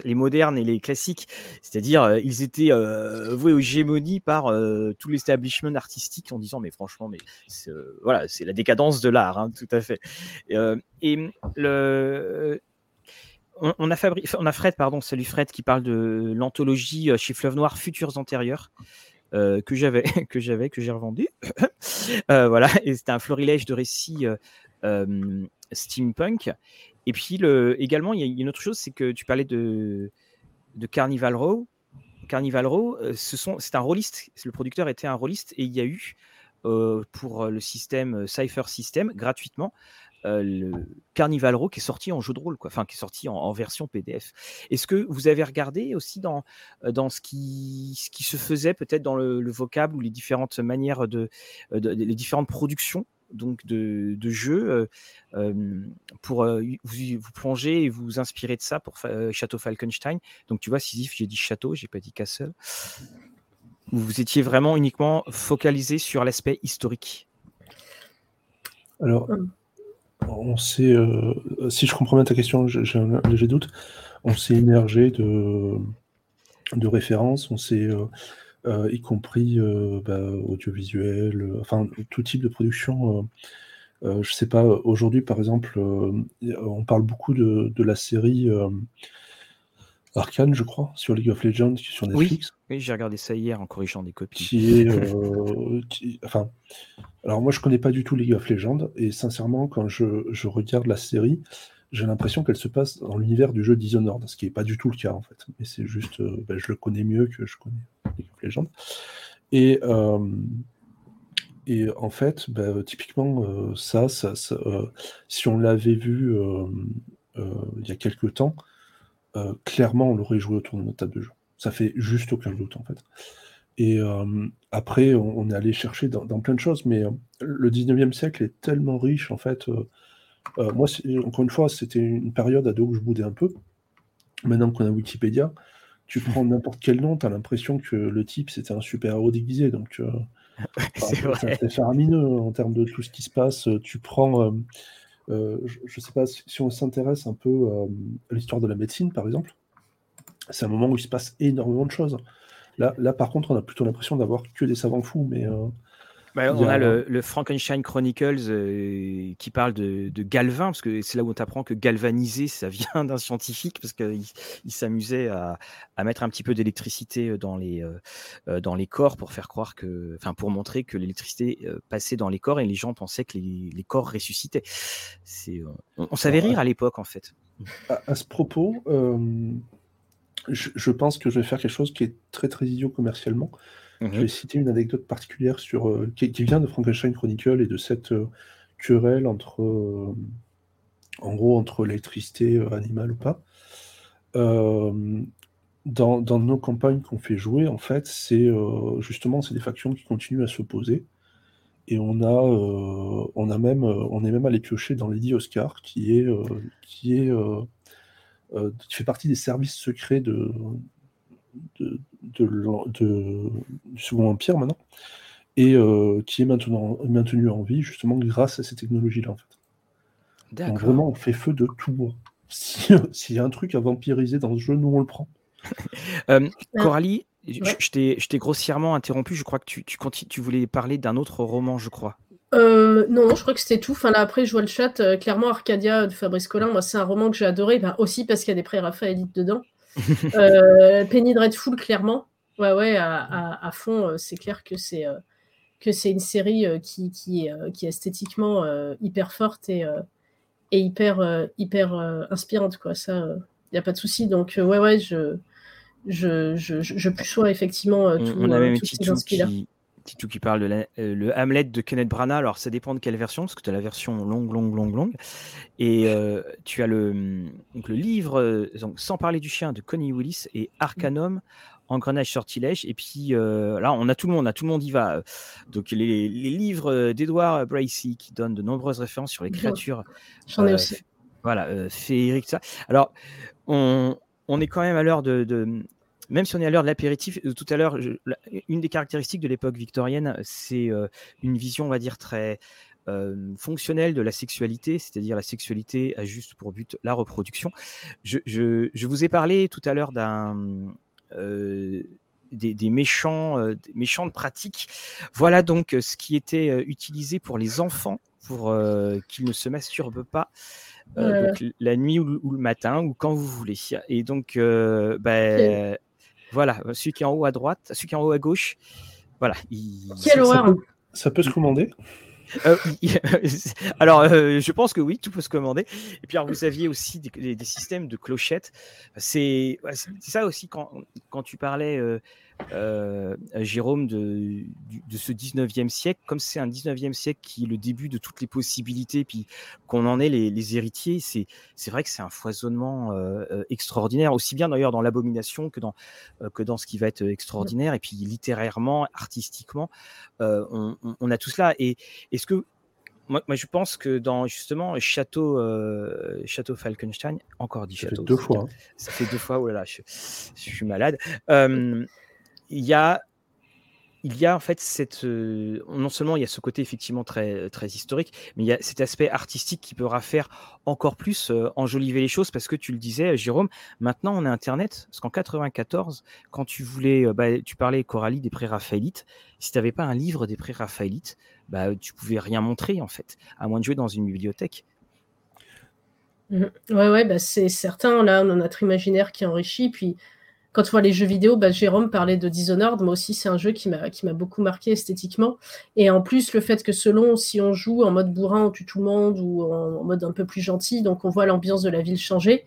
[0.03, 1.27] les, modernes et les classiques,
[1.61, 6.59] c'est-à-dire euh, ils étaient euh, voués aux gémonies par euh, tout l'establishment artistique en disant
[6.59, 7.17] mais franchement mais
[8.03, 9.99] voilà c'est la décadence de l'art hein, tout à fait.
[11.01, 11.31] Et
[13.61, 18.71] on a Fred pardon salut Fred qui parle de l'anthologie chez Fleuve Noir Futurs antérieurs
[19.31, 21.27] que j'avais que j'avais que j'ai revendu.
[22.29, 24.27] Voilà et c'était un florilège de récits
[25.71, 26.51] steampunk
[27.05, 30.11] et puis le, également, il y a une autre chose, c'est que tu parlais de,
[30.91, 31.67] Carnival Row.
[32.27, 34.29] Carnival Row, euh, c'est un rôliste.
[34.45, 36.15] Le producteur était un rôliste et il y a eu
[36.65, 39.73] euh, pour le système euh, Cypher System gratuitement
[40.23, 43.51] le Carnival Row qui est sorti en jeu de rôle, enfin qui est sorti en,
[43.53, 44.33] version PDF.
[44.69, 46.43] Est-ce que vous avez regardé aussi dans,
[46.83, 51.27] dans ce, qui, se faisait peut-être dans le, vocable ou les différentes manières de,
[51.71, 54.89] de, les différentes productions donc de, jeux
[56.21, 58.97] pour vous, vous, plonger et vous inspirer de ça pour
[59.31, 60.19] Château Falkenstein.
[60.47, 62.53] Donc tu vois, Sisyphe, j'ai dit château, j'ai pas dit castle.
[63.91, 67.27] Vous étiez vraiment uniquement focalisé sur l'aspect historique.
[69.01, 69.29] Alors,
[70.27, 70.95] on s'est,
[71.69, 73.67] si je comprends bien ta question, j'ai un léger doute.
[74.23, 75.79] On s'est émergé de,
[76.75, 78.05] de références, on s'est euh,
[78.65, 83.29] y compris euh, bah, audiovisuel, euh, enfin tout type de production.
[84.03, 88.49] je sais pas, aujourd'hui par exemple, on parle beaucoup de, de la série
[90.15, 92.51] Arkane, je crois, sur League of Legends, sur Netflix.
[92.69, 94.45] Oui, j'ai regardé ça hier en corrigeant des copies.
[94.45, 94.89] Qui est,
[96.25, 96.49] enfin,
[97.23, 100.47] alors moi je connais pas du tout League of Legends et sincèrement quand je, je
[100.47, 101.41] regarde la série,
[101.91, 104.77] j'ai l'impression qu'elle se passe dans l'univers du jeu Dishonored, ce qui n'est pas du
[104.77, 105.45] tout le cas en fait.
[105.59, 107.85] Mais c'est juste, euh, ben, je le connais mieux que je connais
[108.17, 108.27] League
[108.57, 108.67] of
[109.53, 110.31] euh,
[111.67, 114.33] et en fait, ben, typiquement, euh, ça, ça,
[115.27, 116.35] si on l'avait vu
[117.35, 118.55] il y a quelques temps,
[119.65, 121.31] clairement on l'aurait joué autour de notre table de jeu.
[121.57, 123.03] Ça fait juste aucun doute en fait.
[123.77, 123.99] Et
[124.71, 127.03] après, on, est allé chercher dans, dans, plein de choses, mais
[127.39, 129.65] le 19e siècle est tellement riche en fait
[130.57, 130.87] euh, moi,
[131.25, 133.53] encore une fois, c'était une période à deux où je boudais un peu.
[134.43, 135.53] Maintenant qu'on a Wikipédia,
[136.07, 139.69] tu prends n'importe quel nom, tu as l'impression que le type c'était un super-héros déguisé.
[139.69, 140.11] Donc, euh,
[140.95, 143.69] c'est faramineux en termes de tout ce qui se passe.
[143.83, 144.53] Tu prends,
[145.29, 147.67] euh, je, ne sais pas, si on s'intéresse un peu
[148.29, 149.55] à l'histoire de la médecine, par exemple,
[150.49, 152.17] c'est un moment où il se passe énormément de choses.
[152.77, 155.45] Là, là par contre, on a plutôt l'impression d'avoir que des savants fous, mais
[156.35, 161.23] Bah, on a, le, Frankenstein Chronicles euh, qui parle de, Galvin, parce que c'est là
[161.23, 164.23] où on apprend que galvaniser, ça vient d'un scientifique, parce qu'il
[164.63, 165.57] il, s'amusait à,
[166.03, 167.83] mettre un petit peu d'électricité dans les,
[168.47, 172.29] euh, dans les corps pour faire croire que, enfin, pour montrer que l'électricité passait dans
[172.29, 174.63] les corps et les gens pensaient que les, corps ressuscitaient.
[175.23, 175.61] C'est,
[175.97, 177.33] on, savait rire à l'époque, en fait.
[177.89, 178.81] À, ce propos,
[180.47, 183.51] je, je, pense que je vais faire quelque chose qui est très très idiot commercialement.
[184.01, 184.27] Je vais mhm.
[184.27, 188.27] citer une anecdote particulière euh, qui, vient de Frankenstein Chronicle et de cette euh,
[188.79, 190.15] querelle entre, euh,
[191.19, 193.43] en gros, entre l'électricité animale ou pas.
[195.83, 198.47] Dans, dans, nos campagnes qu'on fait jouer, en fait, c'est
[198.99, 201.05] justement c'est des factions qui continuent à s'opposer.
[201.87, 202.31] Et on a,
[203.35, 206.27] on a même, on est même allé piocher dans Lady Oscar, qui est,
[206.83, 207.31] qui est,
[208.51, 210.53] qui fait partie des services secrets de,
[211.79, 213.49] de, du
[213.97, 214.77] Second Empire maintenant,
[215.57, 220.65] et euh, qui est maintenant maintenu en vie justement grâce à ces technologies-là en fait.
[220.65, 222.13] Donc vraiment on fait feu de tout.
[222.49, 225.27] S'il y a un truc à vampiriser dans ce jeu, nous on le prend.
[226.29, 229.97] euh, Coralie, je, t'ai grossièrement interrompu, je crois que tu, tu,
[230.27, 232.17] tu voulais parler d'un autre roman, je crois.
[232.53, 233.93] Euh, non, je crois que c'était tout.
[233.93, 234.99] Enfin, là, après, je vois le chat.
[234.99, 238.25] Euh, clairement, Arcadia de Fabrice Collin, moi, c'est un roman que j'ai adoré, ben, aussi
[238.25, 239.61] parce qu'il y a des pré-raphaélites dedans.
[240.35, 242.25] Euh, Penny Dreadful, clairement.
[242.57, 245.17] Ouais, ouais, à, fond, euh, c'est clair que c'est euh,
[245.79, 248.63] que c'est une série qui, qui, est, qui est esthétiquement
[249.01, 249.83] hyper forte et,
[250.71, 251.93] et hyper, hyper
[252.29, 252.93] inspirante, quoi.
[252.93, 254.27] Ça, il n'y a pas de souci.
[254.27, 255.37] Donc, ouais, ouais, je,
[256.05, 258.95] je, je, je, effectivement tout, on, a même qui,
[260.03, 262.39] Titou qui parle de le Hamlet de Kenneth Branagh.
[262.39, 264.95] Alors, ça dépend de quelle version, parce que tu as la version longue, longue, longue,
[264.95, 265.15] longue.
[265.79, 267.45] Et euh, tu as le,
[267.75, 271.41] donc, le livre, euh, donc, Sans parler du chien de Connie Willis et Arcanum,
[271.87, 272.85] Engrenage Sortilège.
[272.85, 275.23] Et puis euh, là, on a tout le monde, a tout le monde y va.
[275.71, 280.03] Donc, les, les livres d'Edward Bracy qui donnent de nombreuses références sur les créatures.
[280.47, 280.97] J'en ai aussi.
[281.43, 282.59] Voilà, féeriques, ça.
[282.87, 283.13] Alors,
[283.67, 285.83] on, on est quand même à l'heure de
[286.31, 287.97] même si on est à l'heure de l'apéritif, euh, tout à l'heure,
[288.67, 291.07] une des caractéristiques de l'époque victorienne, c'est euh,
[291.43, 292.59] une vision, on va dire, très
[293.09, 297.71] euh, fonctionnelle de la sexualité, c'est-à-dire la sexualité a juste pour but la reproduction.
[298.23, 300.55] Je, vous ai parlé tout à l'heure d'un
[302.51, 304.87] des, méchants, des méchantes pratiques.
[305.33, 308.75] Voilà donc ce qui était utilisé pour les enfants pour
[309.27, 310.51] qu'ils ne se masturbent pas.
[311.15, 313.77] la nuit ou, le matin ou quand vous voulez.
[314.07, 315.97] Et donc, bah,
[316.51, 318.77] voilà, celui qui est en haut à droite, celui qui est en haut à gauche.
[319.39, 319.55] Voilà.
[320.23, 320.75] Quelle horreur
[321.13, 321.89] ça, peut se commander?
[322.65, 322.75] Euh,
[323.99, 325.85] alors, euh, je pense que oui, tout peut se commander.
[326.23, 328.71] Et puis, alors, vous aviez aussi des, systèmes de clochettes.
[329.15, 329.79] C'est
[330.19, 330.91] ça aussi quand,
[331.29, 332.19] quand tu parlais euh,
[332.73, 334.63] euh, Jérôme, de,
[335.07, 336.21] de, ce 19e siècle.
[336.25, 339.47] Comme c'est un 19e siècle qui est le début de toutes les possibilités, puis
[339.87, 344.33] qu'on en est les, héritiers, c'est, c'est vrai que c'est un foisonnement euh, euh, extraordinaire,
[344.33, 345.93] aussi bien d'ailleurs dans l'abomination que dans,
[346.53, 347.93] que dans ce qui va être extraordinaire.
[347.93, 349.89] Et puis littérairement, artistiquement,
[350.39, 351.75] on, a tout cela.
[351.79, 351.97] Et
[352.31, 352.65] est-ce que
[353.27, 355.59] moi, moi, je pense que dans justement Château,
[356.45, 358.23] Château Falkenstein, encore dit Château.
[358.23, 358.61] deux fois.
[358.63, 358.67] Hein.
[358.97, 361.17] Ça fait deux fois, oh là là, je, je suis malade
[362.71, 363.21] il y a
[364.23, 367.23] il y a en fait cette euh, non seulement il y a ce côté effectivement
[367.23, 370.47] très très historique, mais il y a cet aspect artistique qui pourra faire
[370.85, 373.69] encore plus euh, enjoliver les choses parce que tu le disais, Jérôme.
[373.99, 375.07] Maintenant, on a Internet.
[375.09, 379.25] Parce qu'en 94, quand tu voulais, euh, bah, tu parlais Coralie des pré-raphaélites.
[379.59, 381.37] Si tu n'avais pas un livre des pré-raphaélites,
[381.69, 384.85] bah, tu pouvais rien montrer en fait, à moins de jouer dans une bibliothèque.
[386.51, 386.65] Mmh.
[386.89, 388.23] Ouais, ouais, bah c'est certain.
[388.23, 389.89] Là, on a notre imaginaire qui enrichit.
[389.89, 390.17] Puis
[390.73, 393.01] quand tu vois les jeux vidéo, bah, Jérôme parlait de Dishonored.
[393.01, 395.57] Moi aussi, c'est un jeu qui m'a, beaucoup marqué esthétiquement.
[395.97, 398.85] Et en plus, le fait que selon si on joue en mode bourrin, on tue
[398.85, 401.89] tout le monde, ou en, mode un peu plus gentil, donc on voit l'ambiance de
[401.89, 402.63] la ville changer.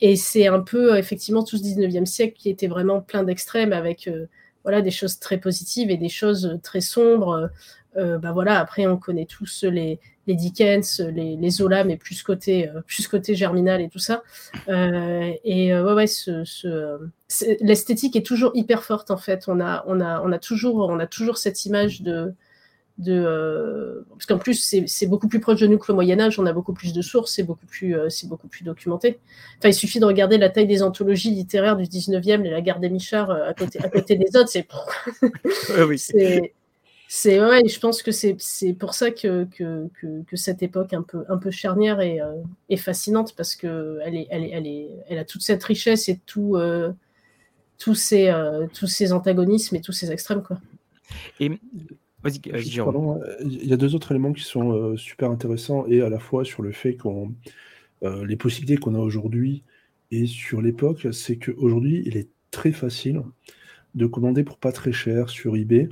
[0.00, 4.08] Et c'est un peu, effectivement, tout ce 19e siècle qui était vraiment plein d'extrêmes avec
[4.08, 4.26] euh,
[4.64, 7.50] voilà, des choses très positives et des choses très sombres.
[7.96, 12.22] Euh, bah voilà, après, on connaît tous les, les Dickens, les, les Zola, mais plus
[12.22, 14.22] côté, euh, plus côté germinal et tout ça.
[14.68, 16.98] Euh, et ouais, ouais, ce, ce
[17.60, 19.44] l'esthétique est toujours hyper forte en fait.
[19.48, 22.34] On a, on a, on a toujours, on a toujours cette image de,
[22.98, 26.38] de parce qu'en plus c'est beaucoup plus proche de nous que le Moyen Âge.
[26.38, 29.18] On a beaucoup plus de sources, c'est beaucoup plus, c'est beaucoup plus documenté.
[29.58, 32.80] Enfin, il suffit de regarder la taille des anthologies littéraires du 19e, et la guerre
[32.80, 34.50] des Michards à côté, à côté des autres.
[34.50, 34.66] C'est,
[35.88, 35.98] oui,
[37.14, 38.38] c'est ouais, je pense que c'est
[38.72, 39.86] pour ça que, que,
[40.26, 42.40] que, cette époque un peu, un peu charnière est, euh,
[42.70, 46.08] est fascinante parce que elle, est, elle, est, elle, est, elle a toute cette richesse
[46.08, 46.90] et tout, euh,
[47.76, 50.42] tous, ces, euh, tous ces antagonismes et tous ces extrêmes.
[50.42, 50.58] Quoi.
[51.38, 51.50] Et
[52.22, 52.40] Vas-y,
[53.44, 56.62] il y a deux autres éléments qui sont super intéressants et à la fois sur
[56.62, 57.34] le fait qu'on
[58.00, 59.64] les possibilités qu'on a aujourd'hui
[60.12, 63.20] et sur l'époque, c'est qu'aujourd'hui, il est très facile
[63.94, 65.90] de commander pour pas très cher sur eBay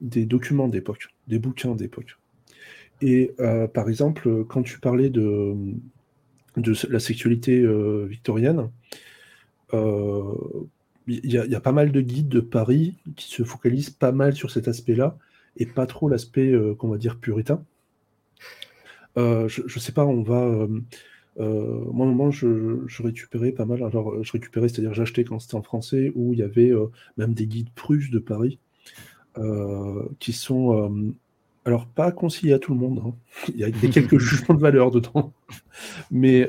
[0.00, 2.18] des documents d'époque, des bouquins d'époque.
[3.02, 3.32] Et
[3.72, 5.54] par exemple, quand tu parlais de,
[6.90, 7.66] la sexualité
[8.06, 8.68] victorienne,
[11.06, 14.50] il y, a pas mal de guides de Paris qui se focalisent pas mal sur
[14.50, 15.18] cet aspect-là
[15.56, 17.64] et pas trop l'aspect euh, qu'on va dire puritain.
[19.18, 20.44] Euh, je, ne sais pas, on va.
[20.44, 20.68] Euh,
[21.38, 23.82] moi, moment, je, je, récupérais pas mal.
[23.82, 26.72] Alors, je récupérais, c'est-à-dire j'achetais quand c'était en français, où il y avait
[27.16, 28.58] même des guides prusses de Paris
[30.18, 31.12] qui sont.
[31.64, 33.02] alors, pas conseillés à tout le monde.
[33.04, 33.14] Hein.
[33.54, 35.32] Il y a quelques jugements de valeur dedans.
[36.10, 36.48] Mais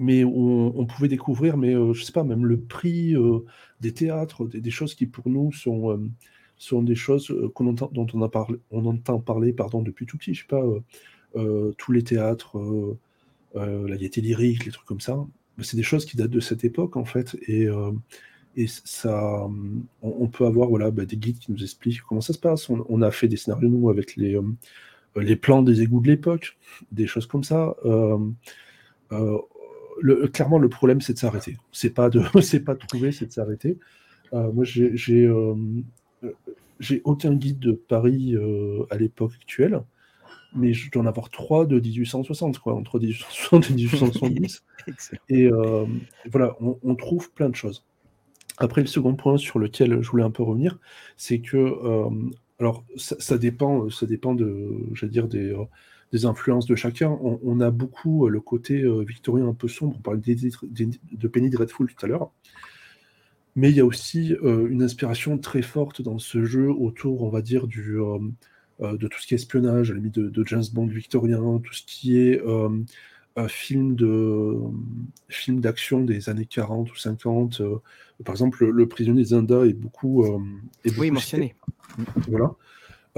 [0.00, 3.14] mais on, pouvait découvrir, mais je sais pas, même le prix
[3.80, 6.08] des théâtres, des, choses qui pour nous sont,
[6.56, 10.16] sont des choses qu'on entend, dont on, a parlé, on entend parler pardon, depuis tout
[10.16, 10.34] petit.
[10.34, 10.62] Je sais pas,
[11.78, 12.56] tous les théâtres,
[13.54, 15.18] la gaieté lyrique, les trucs comme ça.
[15.60, 17.66] C'est des choses qui datent de cette époque en fait, et,
[18.60, 19.48] et ça,
[20.02, 22.68] on, peut avoir voilà, bah, des guides qui nous expliquent comment ça se passe.
[22.70, 24.38] On, a fait des scénarios nous avec les,
[25.16, 26.58] les plans des égouts de l'époque,
[26.90, 27.76] des choses comme ça
[30.32, 31.56] clairement, le problème, c'est de s'arrêter.
[31.72, 33.78] C'est pas de, c'est pas de trouver, c'est de s'arrêter.
[34.32, 35.54] Euh, moi, j'ai, j'ai, euh,
[36.80, 39.82] j'ai aucun guide de Paris euh, à l'époque actuelle,
[40.54, 44.64] mais je dois en avoir trois de 1860, quoi, entre 1860 et 1870.
[45.28, 45.50] et
[46.30, 47.84] voilà, on, trouve plein de choses.
[48.58, 50.78] Après, le second point sur lequel je voulais un peu revenir,
[51.16, 51.74] c'est que,
[52.58, 55.54] alors, ça, dépend, ça dépend de, dire, des
[56.12, 57.18] des influences de chacun.
[57.20, 59.96] On, a beaucoup euh, le côté euh, victorien un peu sombre.
[59.98, 62.30] On parlait de Penny Dreadful tout à l'heure.
[63.56, 67.30] Mais il y a aussi euh, une inspiration très forte dans ce jeu autour, on
[67.30, 67.98] va dire, du,
[68.80, 72.40] de tout ce qui est espionnage, limite de, James Bond victorien, tout ce qui est
[73.46, 74.56] film de
[75.28, 77.62] film d'action des années 40 ou 50.
[78.24, 80.24] par exemple, le, prisonnier des Indes est beaucoup,
[80.84, 81.54] est oui, mentionné.
[82.28, 82.54] Voilà.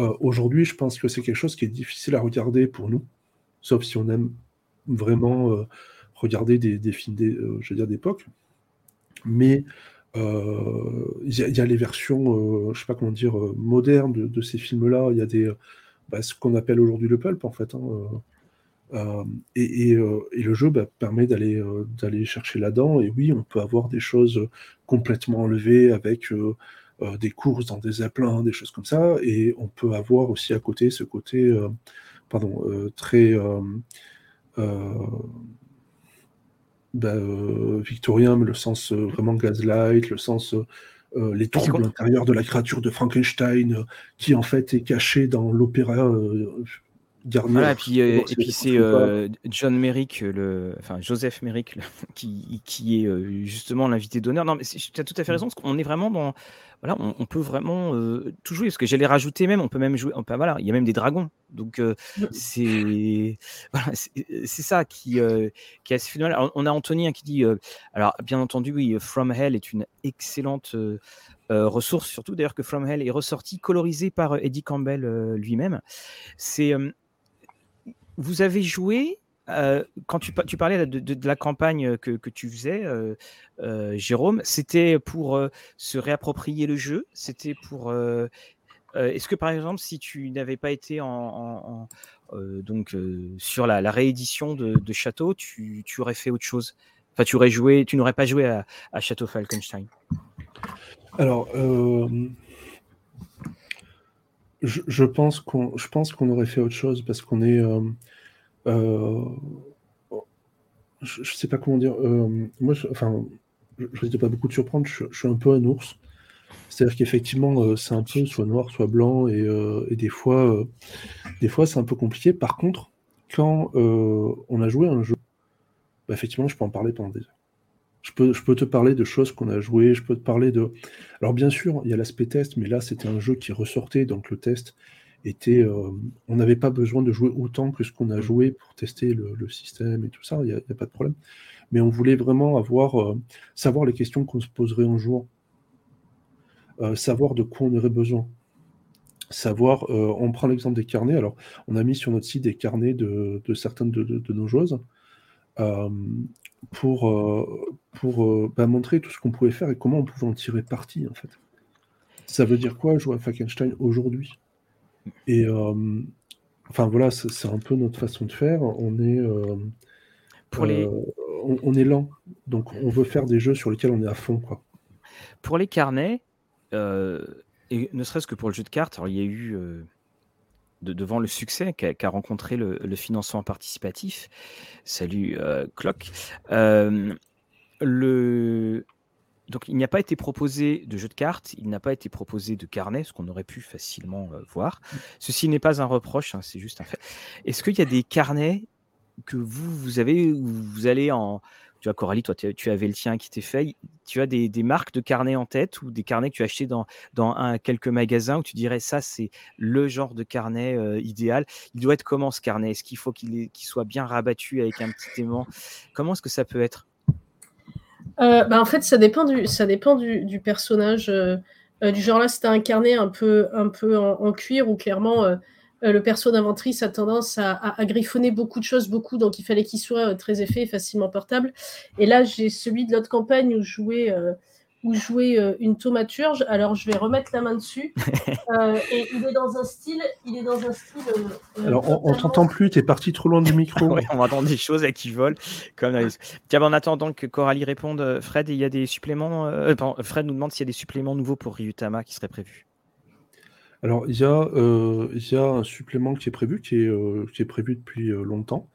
[0.01, 3.05] Euh, aujourd'hui, je pense que c'est quelque chose qui est difficile à regarder pour nous,
[3.61, 4.33] sauf si on aime
[4.87, 5.65] vraiment euh,
[6.15, 8.27] regarder des, films euh, d'époque.
[9.25, 9.65] Mais
[10.15, 15.11] il y, a les versions, je sais pas comment dire, modernes de, ces films-là.
[15.13, 15.53] Il y a des,
[16.09, 17.75] bah, ce qu'on appelle aujourd'hui le pulp, en fait.
[17.75, 18.23] Hein,
[19.57, 21.63] et, le jeu bah, permet d'aller
[22.01, 23.01] d'aller chercher là-dedans.
[23.01, 24.49] Et oui, on peut avoir des choses
[24.87, 26.33] complètement enlevées avec
[27.03, 30.53] euh, des courses dans des zeppelins, des choses comme ça, et on peut avoir aussi
[30.53, 31.69] à côté ce côté, euh,
[32.29, 33.35] pardon, euh, très
[36.93, 37.15] bah,
[37.79, 40.55] victorien, mais le sens vraiment gaslight, le sens
[41.17, 43.87] les troubles intérieurs de la créature de Frankenstein,
[44.19, 46.13] qui en fait est caché dans l'opéra
[47.25, 51.77] voilà, et puis, euh, et puis c'est euh, John Merrick, le, enfin Joseph Merrick,
[52.15, 54.45] qui, qui, est euh, justement l'invité d'honneur.
[54.45, 56.35] Non, mais tu as tout à fait raison, parce qu'on est vraiment dans.
[56.83, 57.93] Voilà, on, peut vraiment
[58.43, 60.13] tout jouer, parce que j'allais rajouter même, on peut même jouer.
[60.15, 61.29] On peut, voilà, il y a même des dragons.
[61.51, 61.95] Donc, mmh.
[62.31, 63.39] c'est
[63.73, 65.21] voilà, c'est ça qui,
[65.85, 66.51] qui est assez phénoménal.
[66.55, 67.45] on a Anthony hein, qui dit
[67.93, 70.75] alors, bien entendu, oui, From Hell est une excellente.
[71.51, 75.81] ressource, surtout d'ailleurs que From Hell est ressorti, colorisé par Eddie Campbell lui-même.
[76.39, 76.75] C'est
[78.21, 79.20] vous avez joué,
[79.51, 83.15] euh, quand tu, parlais de, la campagne que, tu faisais, euh,
[83.61, 85.41] euh, Jérôme, c'était pour
[85.77, 87.07] se réapproprier le jeu?
[87.13, 87.93] C'était pour.
[88.95, 91.89] Est-ce que par exemple, si tu n'avais pas été en,
[92.33, 92.97] donc
[93.39, 96.77] sur la, réédition de, Château, tu, aurais fait autre chose?
[97.13, 99.87] Enfin, tu aurais joué, tu n'aurais pas joué à, Château Falkenstein?
[101.19, 101.49] Alors,
[104.63, 107.61] je, pense qu'on, je pense qu'on aurait fait autre chose parce qu'on est.
[108.71, 109.25] Euh,
[110.13, 110.17] euh,
[111.03, 111.95] je, ne sais pas comment dire.
[112.01, 113.25] Euh, moi, je, enfin,
[113.79, 114.87] je risque pas beaucoup de surprendre.
[114.87, 115.97] Je, suis un peu un ours.
[116.69, 119.47] C'est-à-dire qu'effectivement, c'est un peu soit noir, soit blanc, et,
[119.91, 120.65] des fois,
[121.41, 122.33] des fois, c'est un peu compliqué.
[122.33, 122.91] Par contre,
[123.35, 125.17] quand on a joué un jeu,
[126.09, 127.37] bah, effectivement, je peux en parler pendant des heures.
[128.03, 130.53] Je peux, je peux te parler de choses qu'on a jouées, je peux te parler
[130.53, 130.73] de...
[131.21, 134.07] Alors bien sûr, il y a l'aspect test, mais là c'était un jeu qui ressortait,
[134.07, 134.75] donc le test
[135.25, 135.63] était...
[135.63, 135.91] Euh,
[136.29, 138.23] on n'avait pas besoin de jouer autant que ce qu'on a mm.
[138.23, 141.15] joué pour tester le, système et tout ça, il n'y a, pas de problème.
[141.73, 143.21] Mais on voulait vraiment avoir, euh,
[143.55, 145.27] savoir les questions qu'on se poserait un jour,
[146.81, 148.27] euh, savoir de quoi on aurait besoin.
[149.33, 151.37] Savoir, on prend l'exemple des carnets, alors
[151.69, 154.81] on a mis sur notre site des carnets de, certaines de, de nos joueuses
[156.73, 157.47] pour,
[157.93, 161.07] pour bah, montrer tout ce qu'on pouvait faire et comment on pouvait en tirer parti,
[161.09, 161.29] en fait.
[162.27, 164.37] ça veut dire quoi jouer à Frankenstein aujourd'hui?
[165.27, 165.47] Et
[166.69, 168.63] enfin voilà, c'est un peu notre façon de faire.
[168.63, 169.21] On est
[170.51, 170.89] pour les...
[171.43, 172.11] on, est lent,
[172.47, 174.63] donc on veut faire des jeux sur lesquels on est à fond quoi.
[175.43, 176.21] Pour les carnets,
[176.73, 179.57] et ne serait-ce que pour le jeu de cartes, alors il y a eu
[180.83, 184.29] devant le succès qu'a rencontré le, financement participatif.
[184.85, 186.11] Salut euh, Clock.
[186.51, 187.15] Euh,
[187.81, 188.87] le...
[189.51, 192.09] Donc il n'y a pas été proposé de jeu de cartes, il n'a pas été
[192.09, 194.81] proposé de carnet, ce qu'on aurait pu facilement euh, voir.
[195.19, 197.01] Ceci n'est pas un reproche, hein, c'est juste un fait.
[197.45, 198.65] Est-ce qu'il y a des carnets
[199.27, 201.43] que vous, vous avez, où vous allez en,
[201.81, 203.75] tu vois, Coralie, toi, tu avais le tien qui t'est fait.
[204.07, 206.67] Tu as des, marques de carnets en tête ou des carnets que tu as achetés
[206.67, 211.01] dans, dans un, quelques magasins où tu dirais ça, c'est le genre de carnet euh,
[211.01, 211.47] idéal.
[211.75, 212.73] Il doit être comment ce carnet?
[212.73, 215.47] Est-ce qu'il faut qu'il soit bien rabattu avec un petit aimant?
[215.95, 216.87] Comment est-ce que ça peut être?
[218.21, 221.09] Euh, bah, En fait, ça dépend du, ça dépend du, personnage.
[221.09, 221.37] Euh,
[221.83, 225.25] du genre là, c'était un carnet un peu, un peu en, cuir où clairement
[225.83, 229.65] euh, le perso d'inventrice a tendance à, griffonner beaucoup de choses, beaucoup, donc il fallait
[229.65, 231.53] qu'il soit euh, très épais et facilement portable.
[231.99, 234.35] Et là, j'ai celui de l'autre campagne où jouer euh,
[234.83, 236.45] où jouer une thaumaturge.
[236.49, 237.95] Alors, je vais remettre la main dessus.
[238.93, 241.03] et il est dans un style, il est dans un style.
[241.67, 242.71] Alors, on, t'entend plus.
[242.71, 243.99] tu es parti trop loin du micro.
[244.13, 245.37] on entend des choses qui volent.
[245.77, 246.09] Comme
[246.49, 249.51] Tiens, en attendant que Coralie réponde, Fred, il y a des suppléments.
[250.03, 252.70] Fred nous demande s'il y a des suppléments nouveaux pour Ryutama qui seraient prévus.
[253.83, 256.89] Alors, il y a, euh, il y a un supplément qui est prévu, qui est,
[256.89, 258.69] euh, qui est prévu depuis euh, longtemps.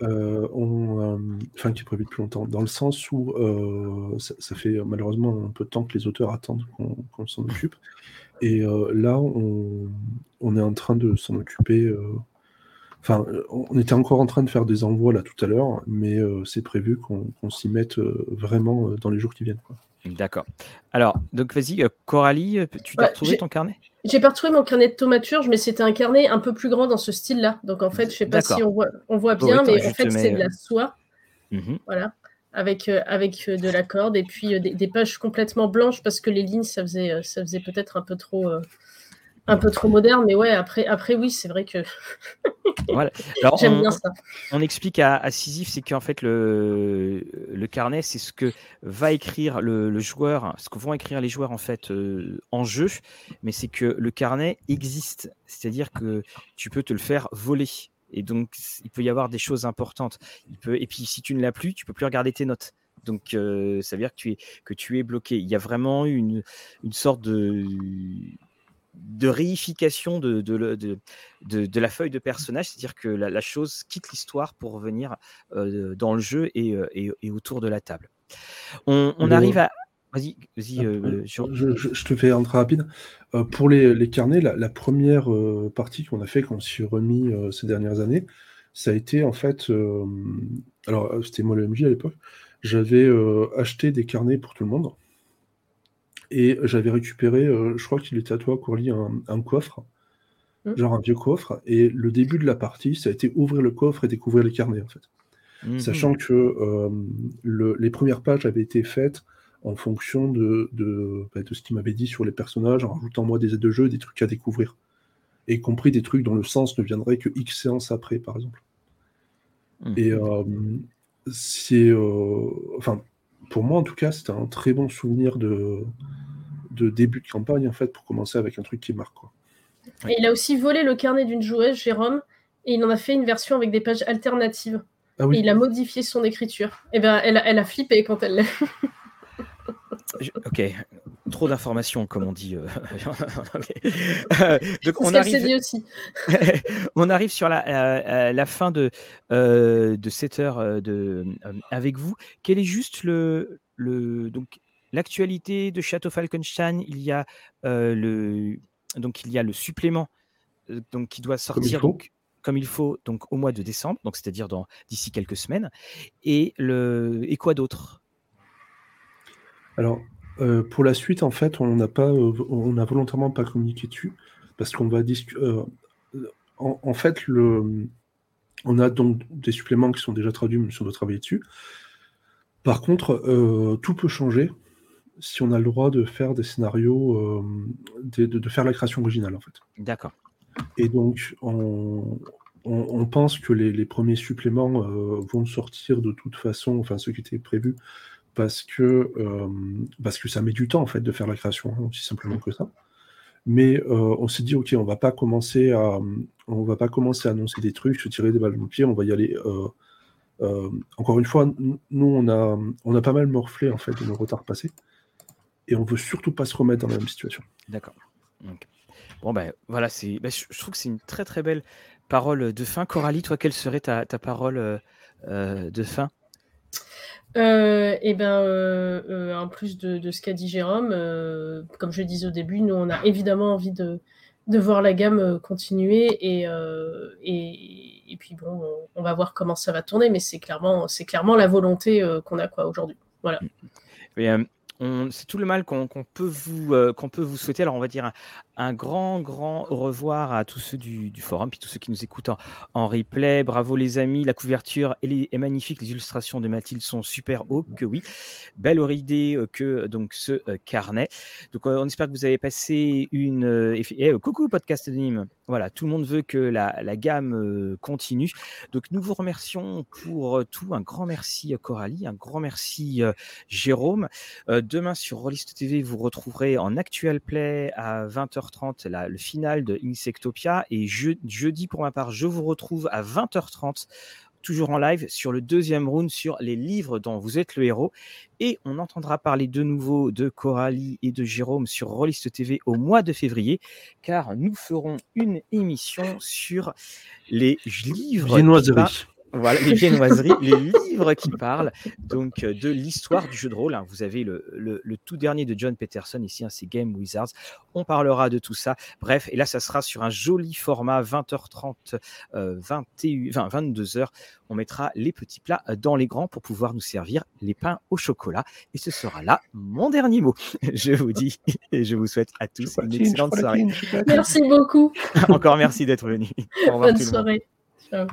[0.00, 1.18] on,
[1.54, 3.34] enfin, qui est prévu depuis longtemps, dans le sens où
[4.18, 6.64] ça, fait malheureusement un peu de temps que les auteurs attendent
[7.12, 7.76] qu'on s'en occupe.
[8.42, 9.88] Et là, on,
[10.40, 11.94] on est en train de s'en occuper.
[13.00, 16.18] Enfin, on était encore en train de faire des envois là tout à l'heure, mais
[16.44, 19.62] c'est prévu qu'on s'y mette vraiment dans les jours qui viennent.
[20.04, 20.44] D'accord.
[20.92, 23.78] Alors, donc vas-y, Coralie, tu as retrouvé ton carnet?
[24.04, 26.86] J'ai pas retrouvé mon carnet de thaumaturge, mais c'était un carnet un peu plus grand
[26.86, 27.58] dans ce style-là.
[27.64, 30.10] Donc en fait, je sais pas si on voit, on voit bien, mais en fait,
[30.10, 30.96] c'est de la soie.
[31.50, 31.78] Mhm.
[31.86, 32.12] Voilà.
[32.52, 36.20] Avec, euh, avec euh, de la corde et puis euh, des, pages complètement blanches parce
[36.20, 38.48] que les lignes, ça faisait, ça faisait peut-être un peu trop
[39.46, 41.78] un peu trop moderne, mais ouais, après, après oui, c'est vrai que
[43.58, 44.10] j'aime bien ça.
[44.52, 49.12] On explique à, à Sisyphe, c'est qu'en fait, le, le carnet, c'est ce que va
[49.12, 52.88] écrire le, joueur, ce que vont écrire les joueurs en fait euh, en jeu,
[53.42, 56.22] mais c'est que le carnet existe, c'est-à-dire que
[56.56, 57.68] tu peux te le faire voler.
[58.16, 58.50] Et donc,
[58.84, 60.18] il peut y avoir des choses importantes.
[60.48, 62.72] Il peut, et puis, si tu ne l'as plus, tu peux plus regarder tes notes.
[63.04, 65.36] Donc, euh, ça veut dire que tu es, que tu es bloqué.
[65.36, 66.42] Il y a vraiment une,
[66.84, 67.66] une sorte de,
[68.94, 74.72] de réification de, de, la feuille de personnage, c'est-à-dire que la, chose quitte l'histoire pour
[74.72, 75.16] revenir
[75.54, 78.10] euh, dans le jeu euh, et, autour de la table.
[78.86, 79.70] On, arrive à.
[80.12, 80.84] Vas-y, vas-y.
[80.84, 82.86] Euh, je, te fais un très rapide.
[83.50, 85.28] pour les, carnets, la, première
[85.74, 88.26] partie qu'on a fait, qu'on s'est remis ces dernières années,
[88.72, 89.70] ça a été en fait.
[90.86, 92.14] alors, c'était moi le MJ à l'époque.
[92.62, 93.08] J'avais
[93.56, 94.92] acheté des carnets pour tout le monde.
[96.36, 99.84] Et j'avais récupéré, euh, je crois qu'il était à toi, Courly, un, coffre,
[100.64, 100.74] mmh.
[100.76, 101.62] genre un vieux coffre.
[101.64, 104.50] Et le début de la partie, ça a été ouvrir le coffre et découvrir les
[104.50, 105.08] carnets, en fait.
[105.62, 105.78] Mmh.
[105.78, 106.90] Sachant que euh,
[107.78, 109.22] les premières pages avaient été faites
[109.62, 113.22] en fonction de, de, bah, de ce qu'il m'avait dit sur les personnages, en rajoutant
[113.22, 114.76] moi des aides de jeu, des trucs à découvrir.
[115.46, 118.60] Y compris des trucs dont le sens ne viendrait que X séances après, par exemple.
[119.84, 119.94] Mmh.
[119.98, 120.42] Et euh,
[121.30, 121.92] c'est.
[122.76, 123.00] enfin,
[123.54, 125.84] pour moi, en tout cas, c'était un très bon souvenir de,
[126.72, 129.14] de début de campagne, en fait, pour commencer avec un truc qui marque.
[129.14, 129.32] Quoi.
[130.08, 132.20] il a aussi volé le carnet d'une joueuse, Jérôme,
[132.64, 134.82] et il en a fait une version avec des pages alternatives.
[135.20, 136.82] Ah et il a modifié son écriture.
[136.92, 138.42] Et eh ben, elle, elle a flippé quand elle l'a.
[140.46, 140.74] ok,
[141.30, 142.56] trop d'informations, comme on dit.
[142.56, 142.66] Euh,
[144.40, 145.84] euh, donc on arrive, aussi.
[146.96, 148.90] on arrive sur la, euh, la fin de,
[149.30, 151.24] de cette heure de,
[151.70, 152.14] avec vous.
[152.42, 154.60] Quel est juste le, le donc
[154.92, 156.82] l'actualité de Château Falkenstein?
[156.86, 157.26] Il y a
[157.62, 158.58] le
[158.96, 160.08] donc il y a le supplément
[160.92, 162.12] donc qui doit sortir comme il, donc,
[162.42, 165.70] comme il faut donc au mois de décembre, donc c'est-à-dire dans d'ici quelques semaines.
[166.22, 168.02] Et le et quoi d'autre?
[169.76, 170.00] Alors,
[170.40, 173.86] euh, pour la suite, en fait, on n'a pas, euh, on a volontairement pas communiqué
[173.86, 174.12] dessus
[174.56, 175.40] parce qu'on va discuter.
[175.40, 175.62] Euh,
[176.58, 177.88] en, fait, le,
[178.64, 181.42] on a donc des suppléments qui sont déjà traduits, mais on doit travailler dessus.
[182.62, 184.50] Par contre, tout peut changer
[185.18, 187.44] si on a le droit de faire des scénarios,
[188.02, 189.54] de, faire la création originale, en fait.
[189.78, 190.12] D'accord.
[190.78, 192.16] Et donc, on,
[193.10, 194.80] pense que les, les premiers suppléments
[195.20, 197.74] vont sortir de toute façon, enfin ceux qui étaient prévus
[198.34, 199.12] parce que,
[200.02, 202.38] parce que ça met du temps en fait de faire la création, hein, aussi simplement
[202.38, 202.68] que ça.
[203.46, 205.98] Mais on s'est dit, ok, on va pas commencer à,
[206.46, 208.84] on va pas commencer à annoncer des trucs, se tirer des balles dans le pied,
[208.84, 209.36] on va y aller.
[210.96, 214.14] encore une fois, nous on a, on a pas mal morflé en fait de nos
[214.14, 214.70] retards passés,
[215.68, 217.42] et on veut surtout pas se remettre dans la même situation.
[217.68, 217.94] D'accord.
[219.22, 221.62] Bon ben voilà, c'est, ben, je, trouve que c'est une très très belle
[222.08, 222.84] parole de fin.
[222.86, 224.80] Coralie, toi, quelle serait ta, ta parole
[225.26, 226.08] de fin?
[227.36, 230.90] Euh, et ben, euh, euh, en plus de, ce qu'a dit Jérôme,
[231.78, 234.00] comme je le disais au début, nous on a évidemment envie de,
[234.46, 236.46] voir la gamme continuer et,
[238.18, 238.62] puis bon,
[238.94, 242.48] on, va voir comment ça va tourner, mais c'est clairement, clairement la volonté qu'on a
[242.48, 242.96] quoi aujourd'hui.
[244.80, 247.62] C'est tout le mal qu'on peut, vous, euh, peut vous souhaiter.
[247.62, 248.12] Alors, on va dire
[248.56, 252.04] un, grand, grand au revoir à tous ceux du, forum, puis tous ceux qui nous
[252.04, 252.30] écoutent
[252.74, 253.44] en, replay.
[253.44, 257.84] Bravo les amis, la couverture est magnifique, les illustrations de Mathilde sont super haut, que
[257.84, 258.02] oui.
[258.56, 261.08] Belle idée euh, que donc ce euh, carnet.
[261.52, 263.74] Donc, on espère que vous avez passé une.
[263.76, 265.26] Eh, coucou podcast anonyme.
[265.46, 268.30] Voilà, tout le monde veut que la, la gamme continue.
[268.72, 270.74] Donc, nous vous remercions pour tout.
[270.74, 273.02] Un grand merci Coralie, un grand merci
[273.48, 274.08] Jérôme
[274.48, 279.78] demain sur Rollist TV, vous retrouverez en actual play à 20h30 la, le final de
[279.84, 280.66] Insectopia.
[280.70, 283.86] Et jeudi, pour ma part, je vous retrouve à 20h30
[284.44, 287.92] toujours en live sur le deuxième round sur les livres dont vous êtes le héros.
[288.38, 292.74] Et on entendra parler de nouveau de Coralie et de Jérôme sur Rollist TV au
[292.74, 293.60] mois de février,
[294.02, 296.74] car nous ferons une émission sur
[297.30, 298.38] les livres.
[299.34, 300.56] Voilà, les viennoiseries, les
[300.90, 303.74] livres qui parlent donc euh, de l'histoire du jeu de rôle.
[303.74, 303.84] Hein.
[303.88, 307.28] Vous avez le, le, tout dernier de John Peterson ici, hein, c'est Game Wizards.
[307.74, 308.76] On parlera de tout ça.
[309.00, 311.98] Bref, et là, ça sera sur un joli format 20h30,
[312.34, 314.06] euh, 21, 22h.
[314.48, 317.96] On mettra les petits plats dans les grands pour pouvoir nous servir les pains au
[317.96, 318.44] chocolat.
[318.72, 320.34] Et ce sera là mon dernier mot.
[320.72, 321.38] Je vous dis
[321.72, 323.66] et je vous souhaite à tous une excellente soirée.
[324.06, 324.92] Merci beaucoup.
[325.28, 326.28] Encore merci d'être venu.
[326.66, 327.46] Bonne soirée.
[327.90, 328.06] Ciao.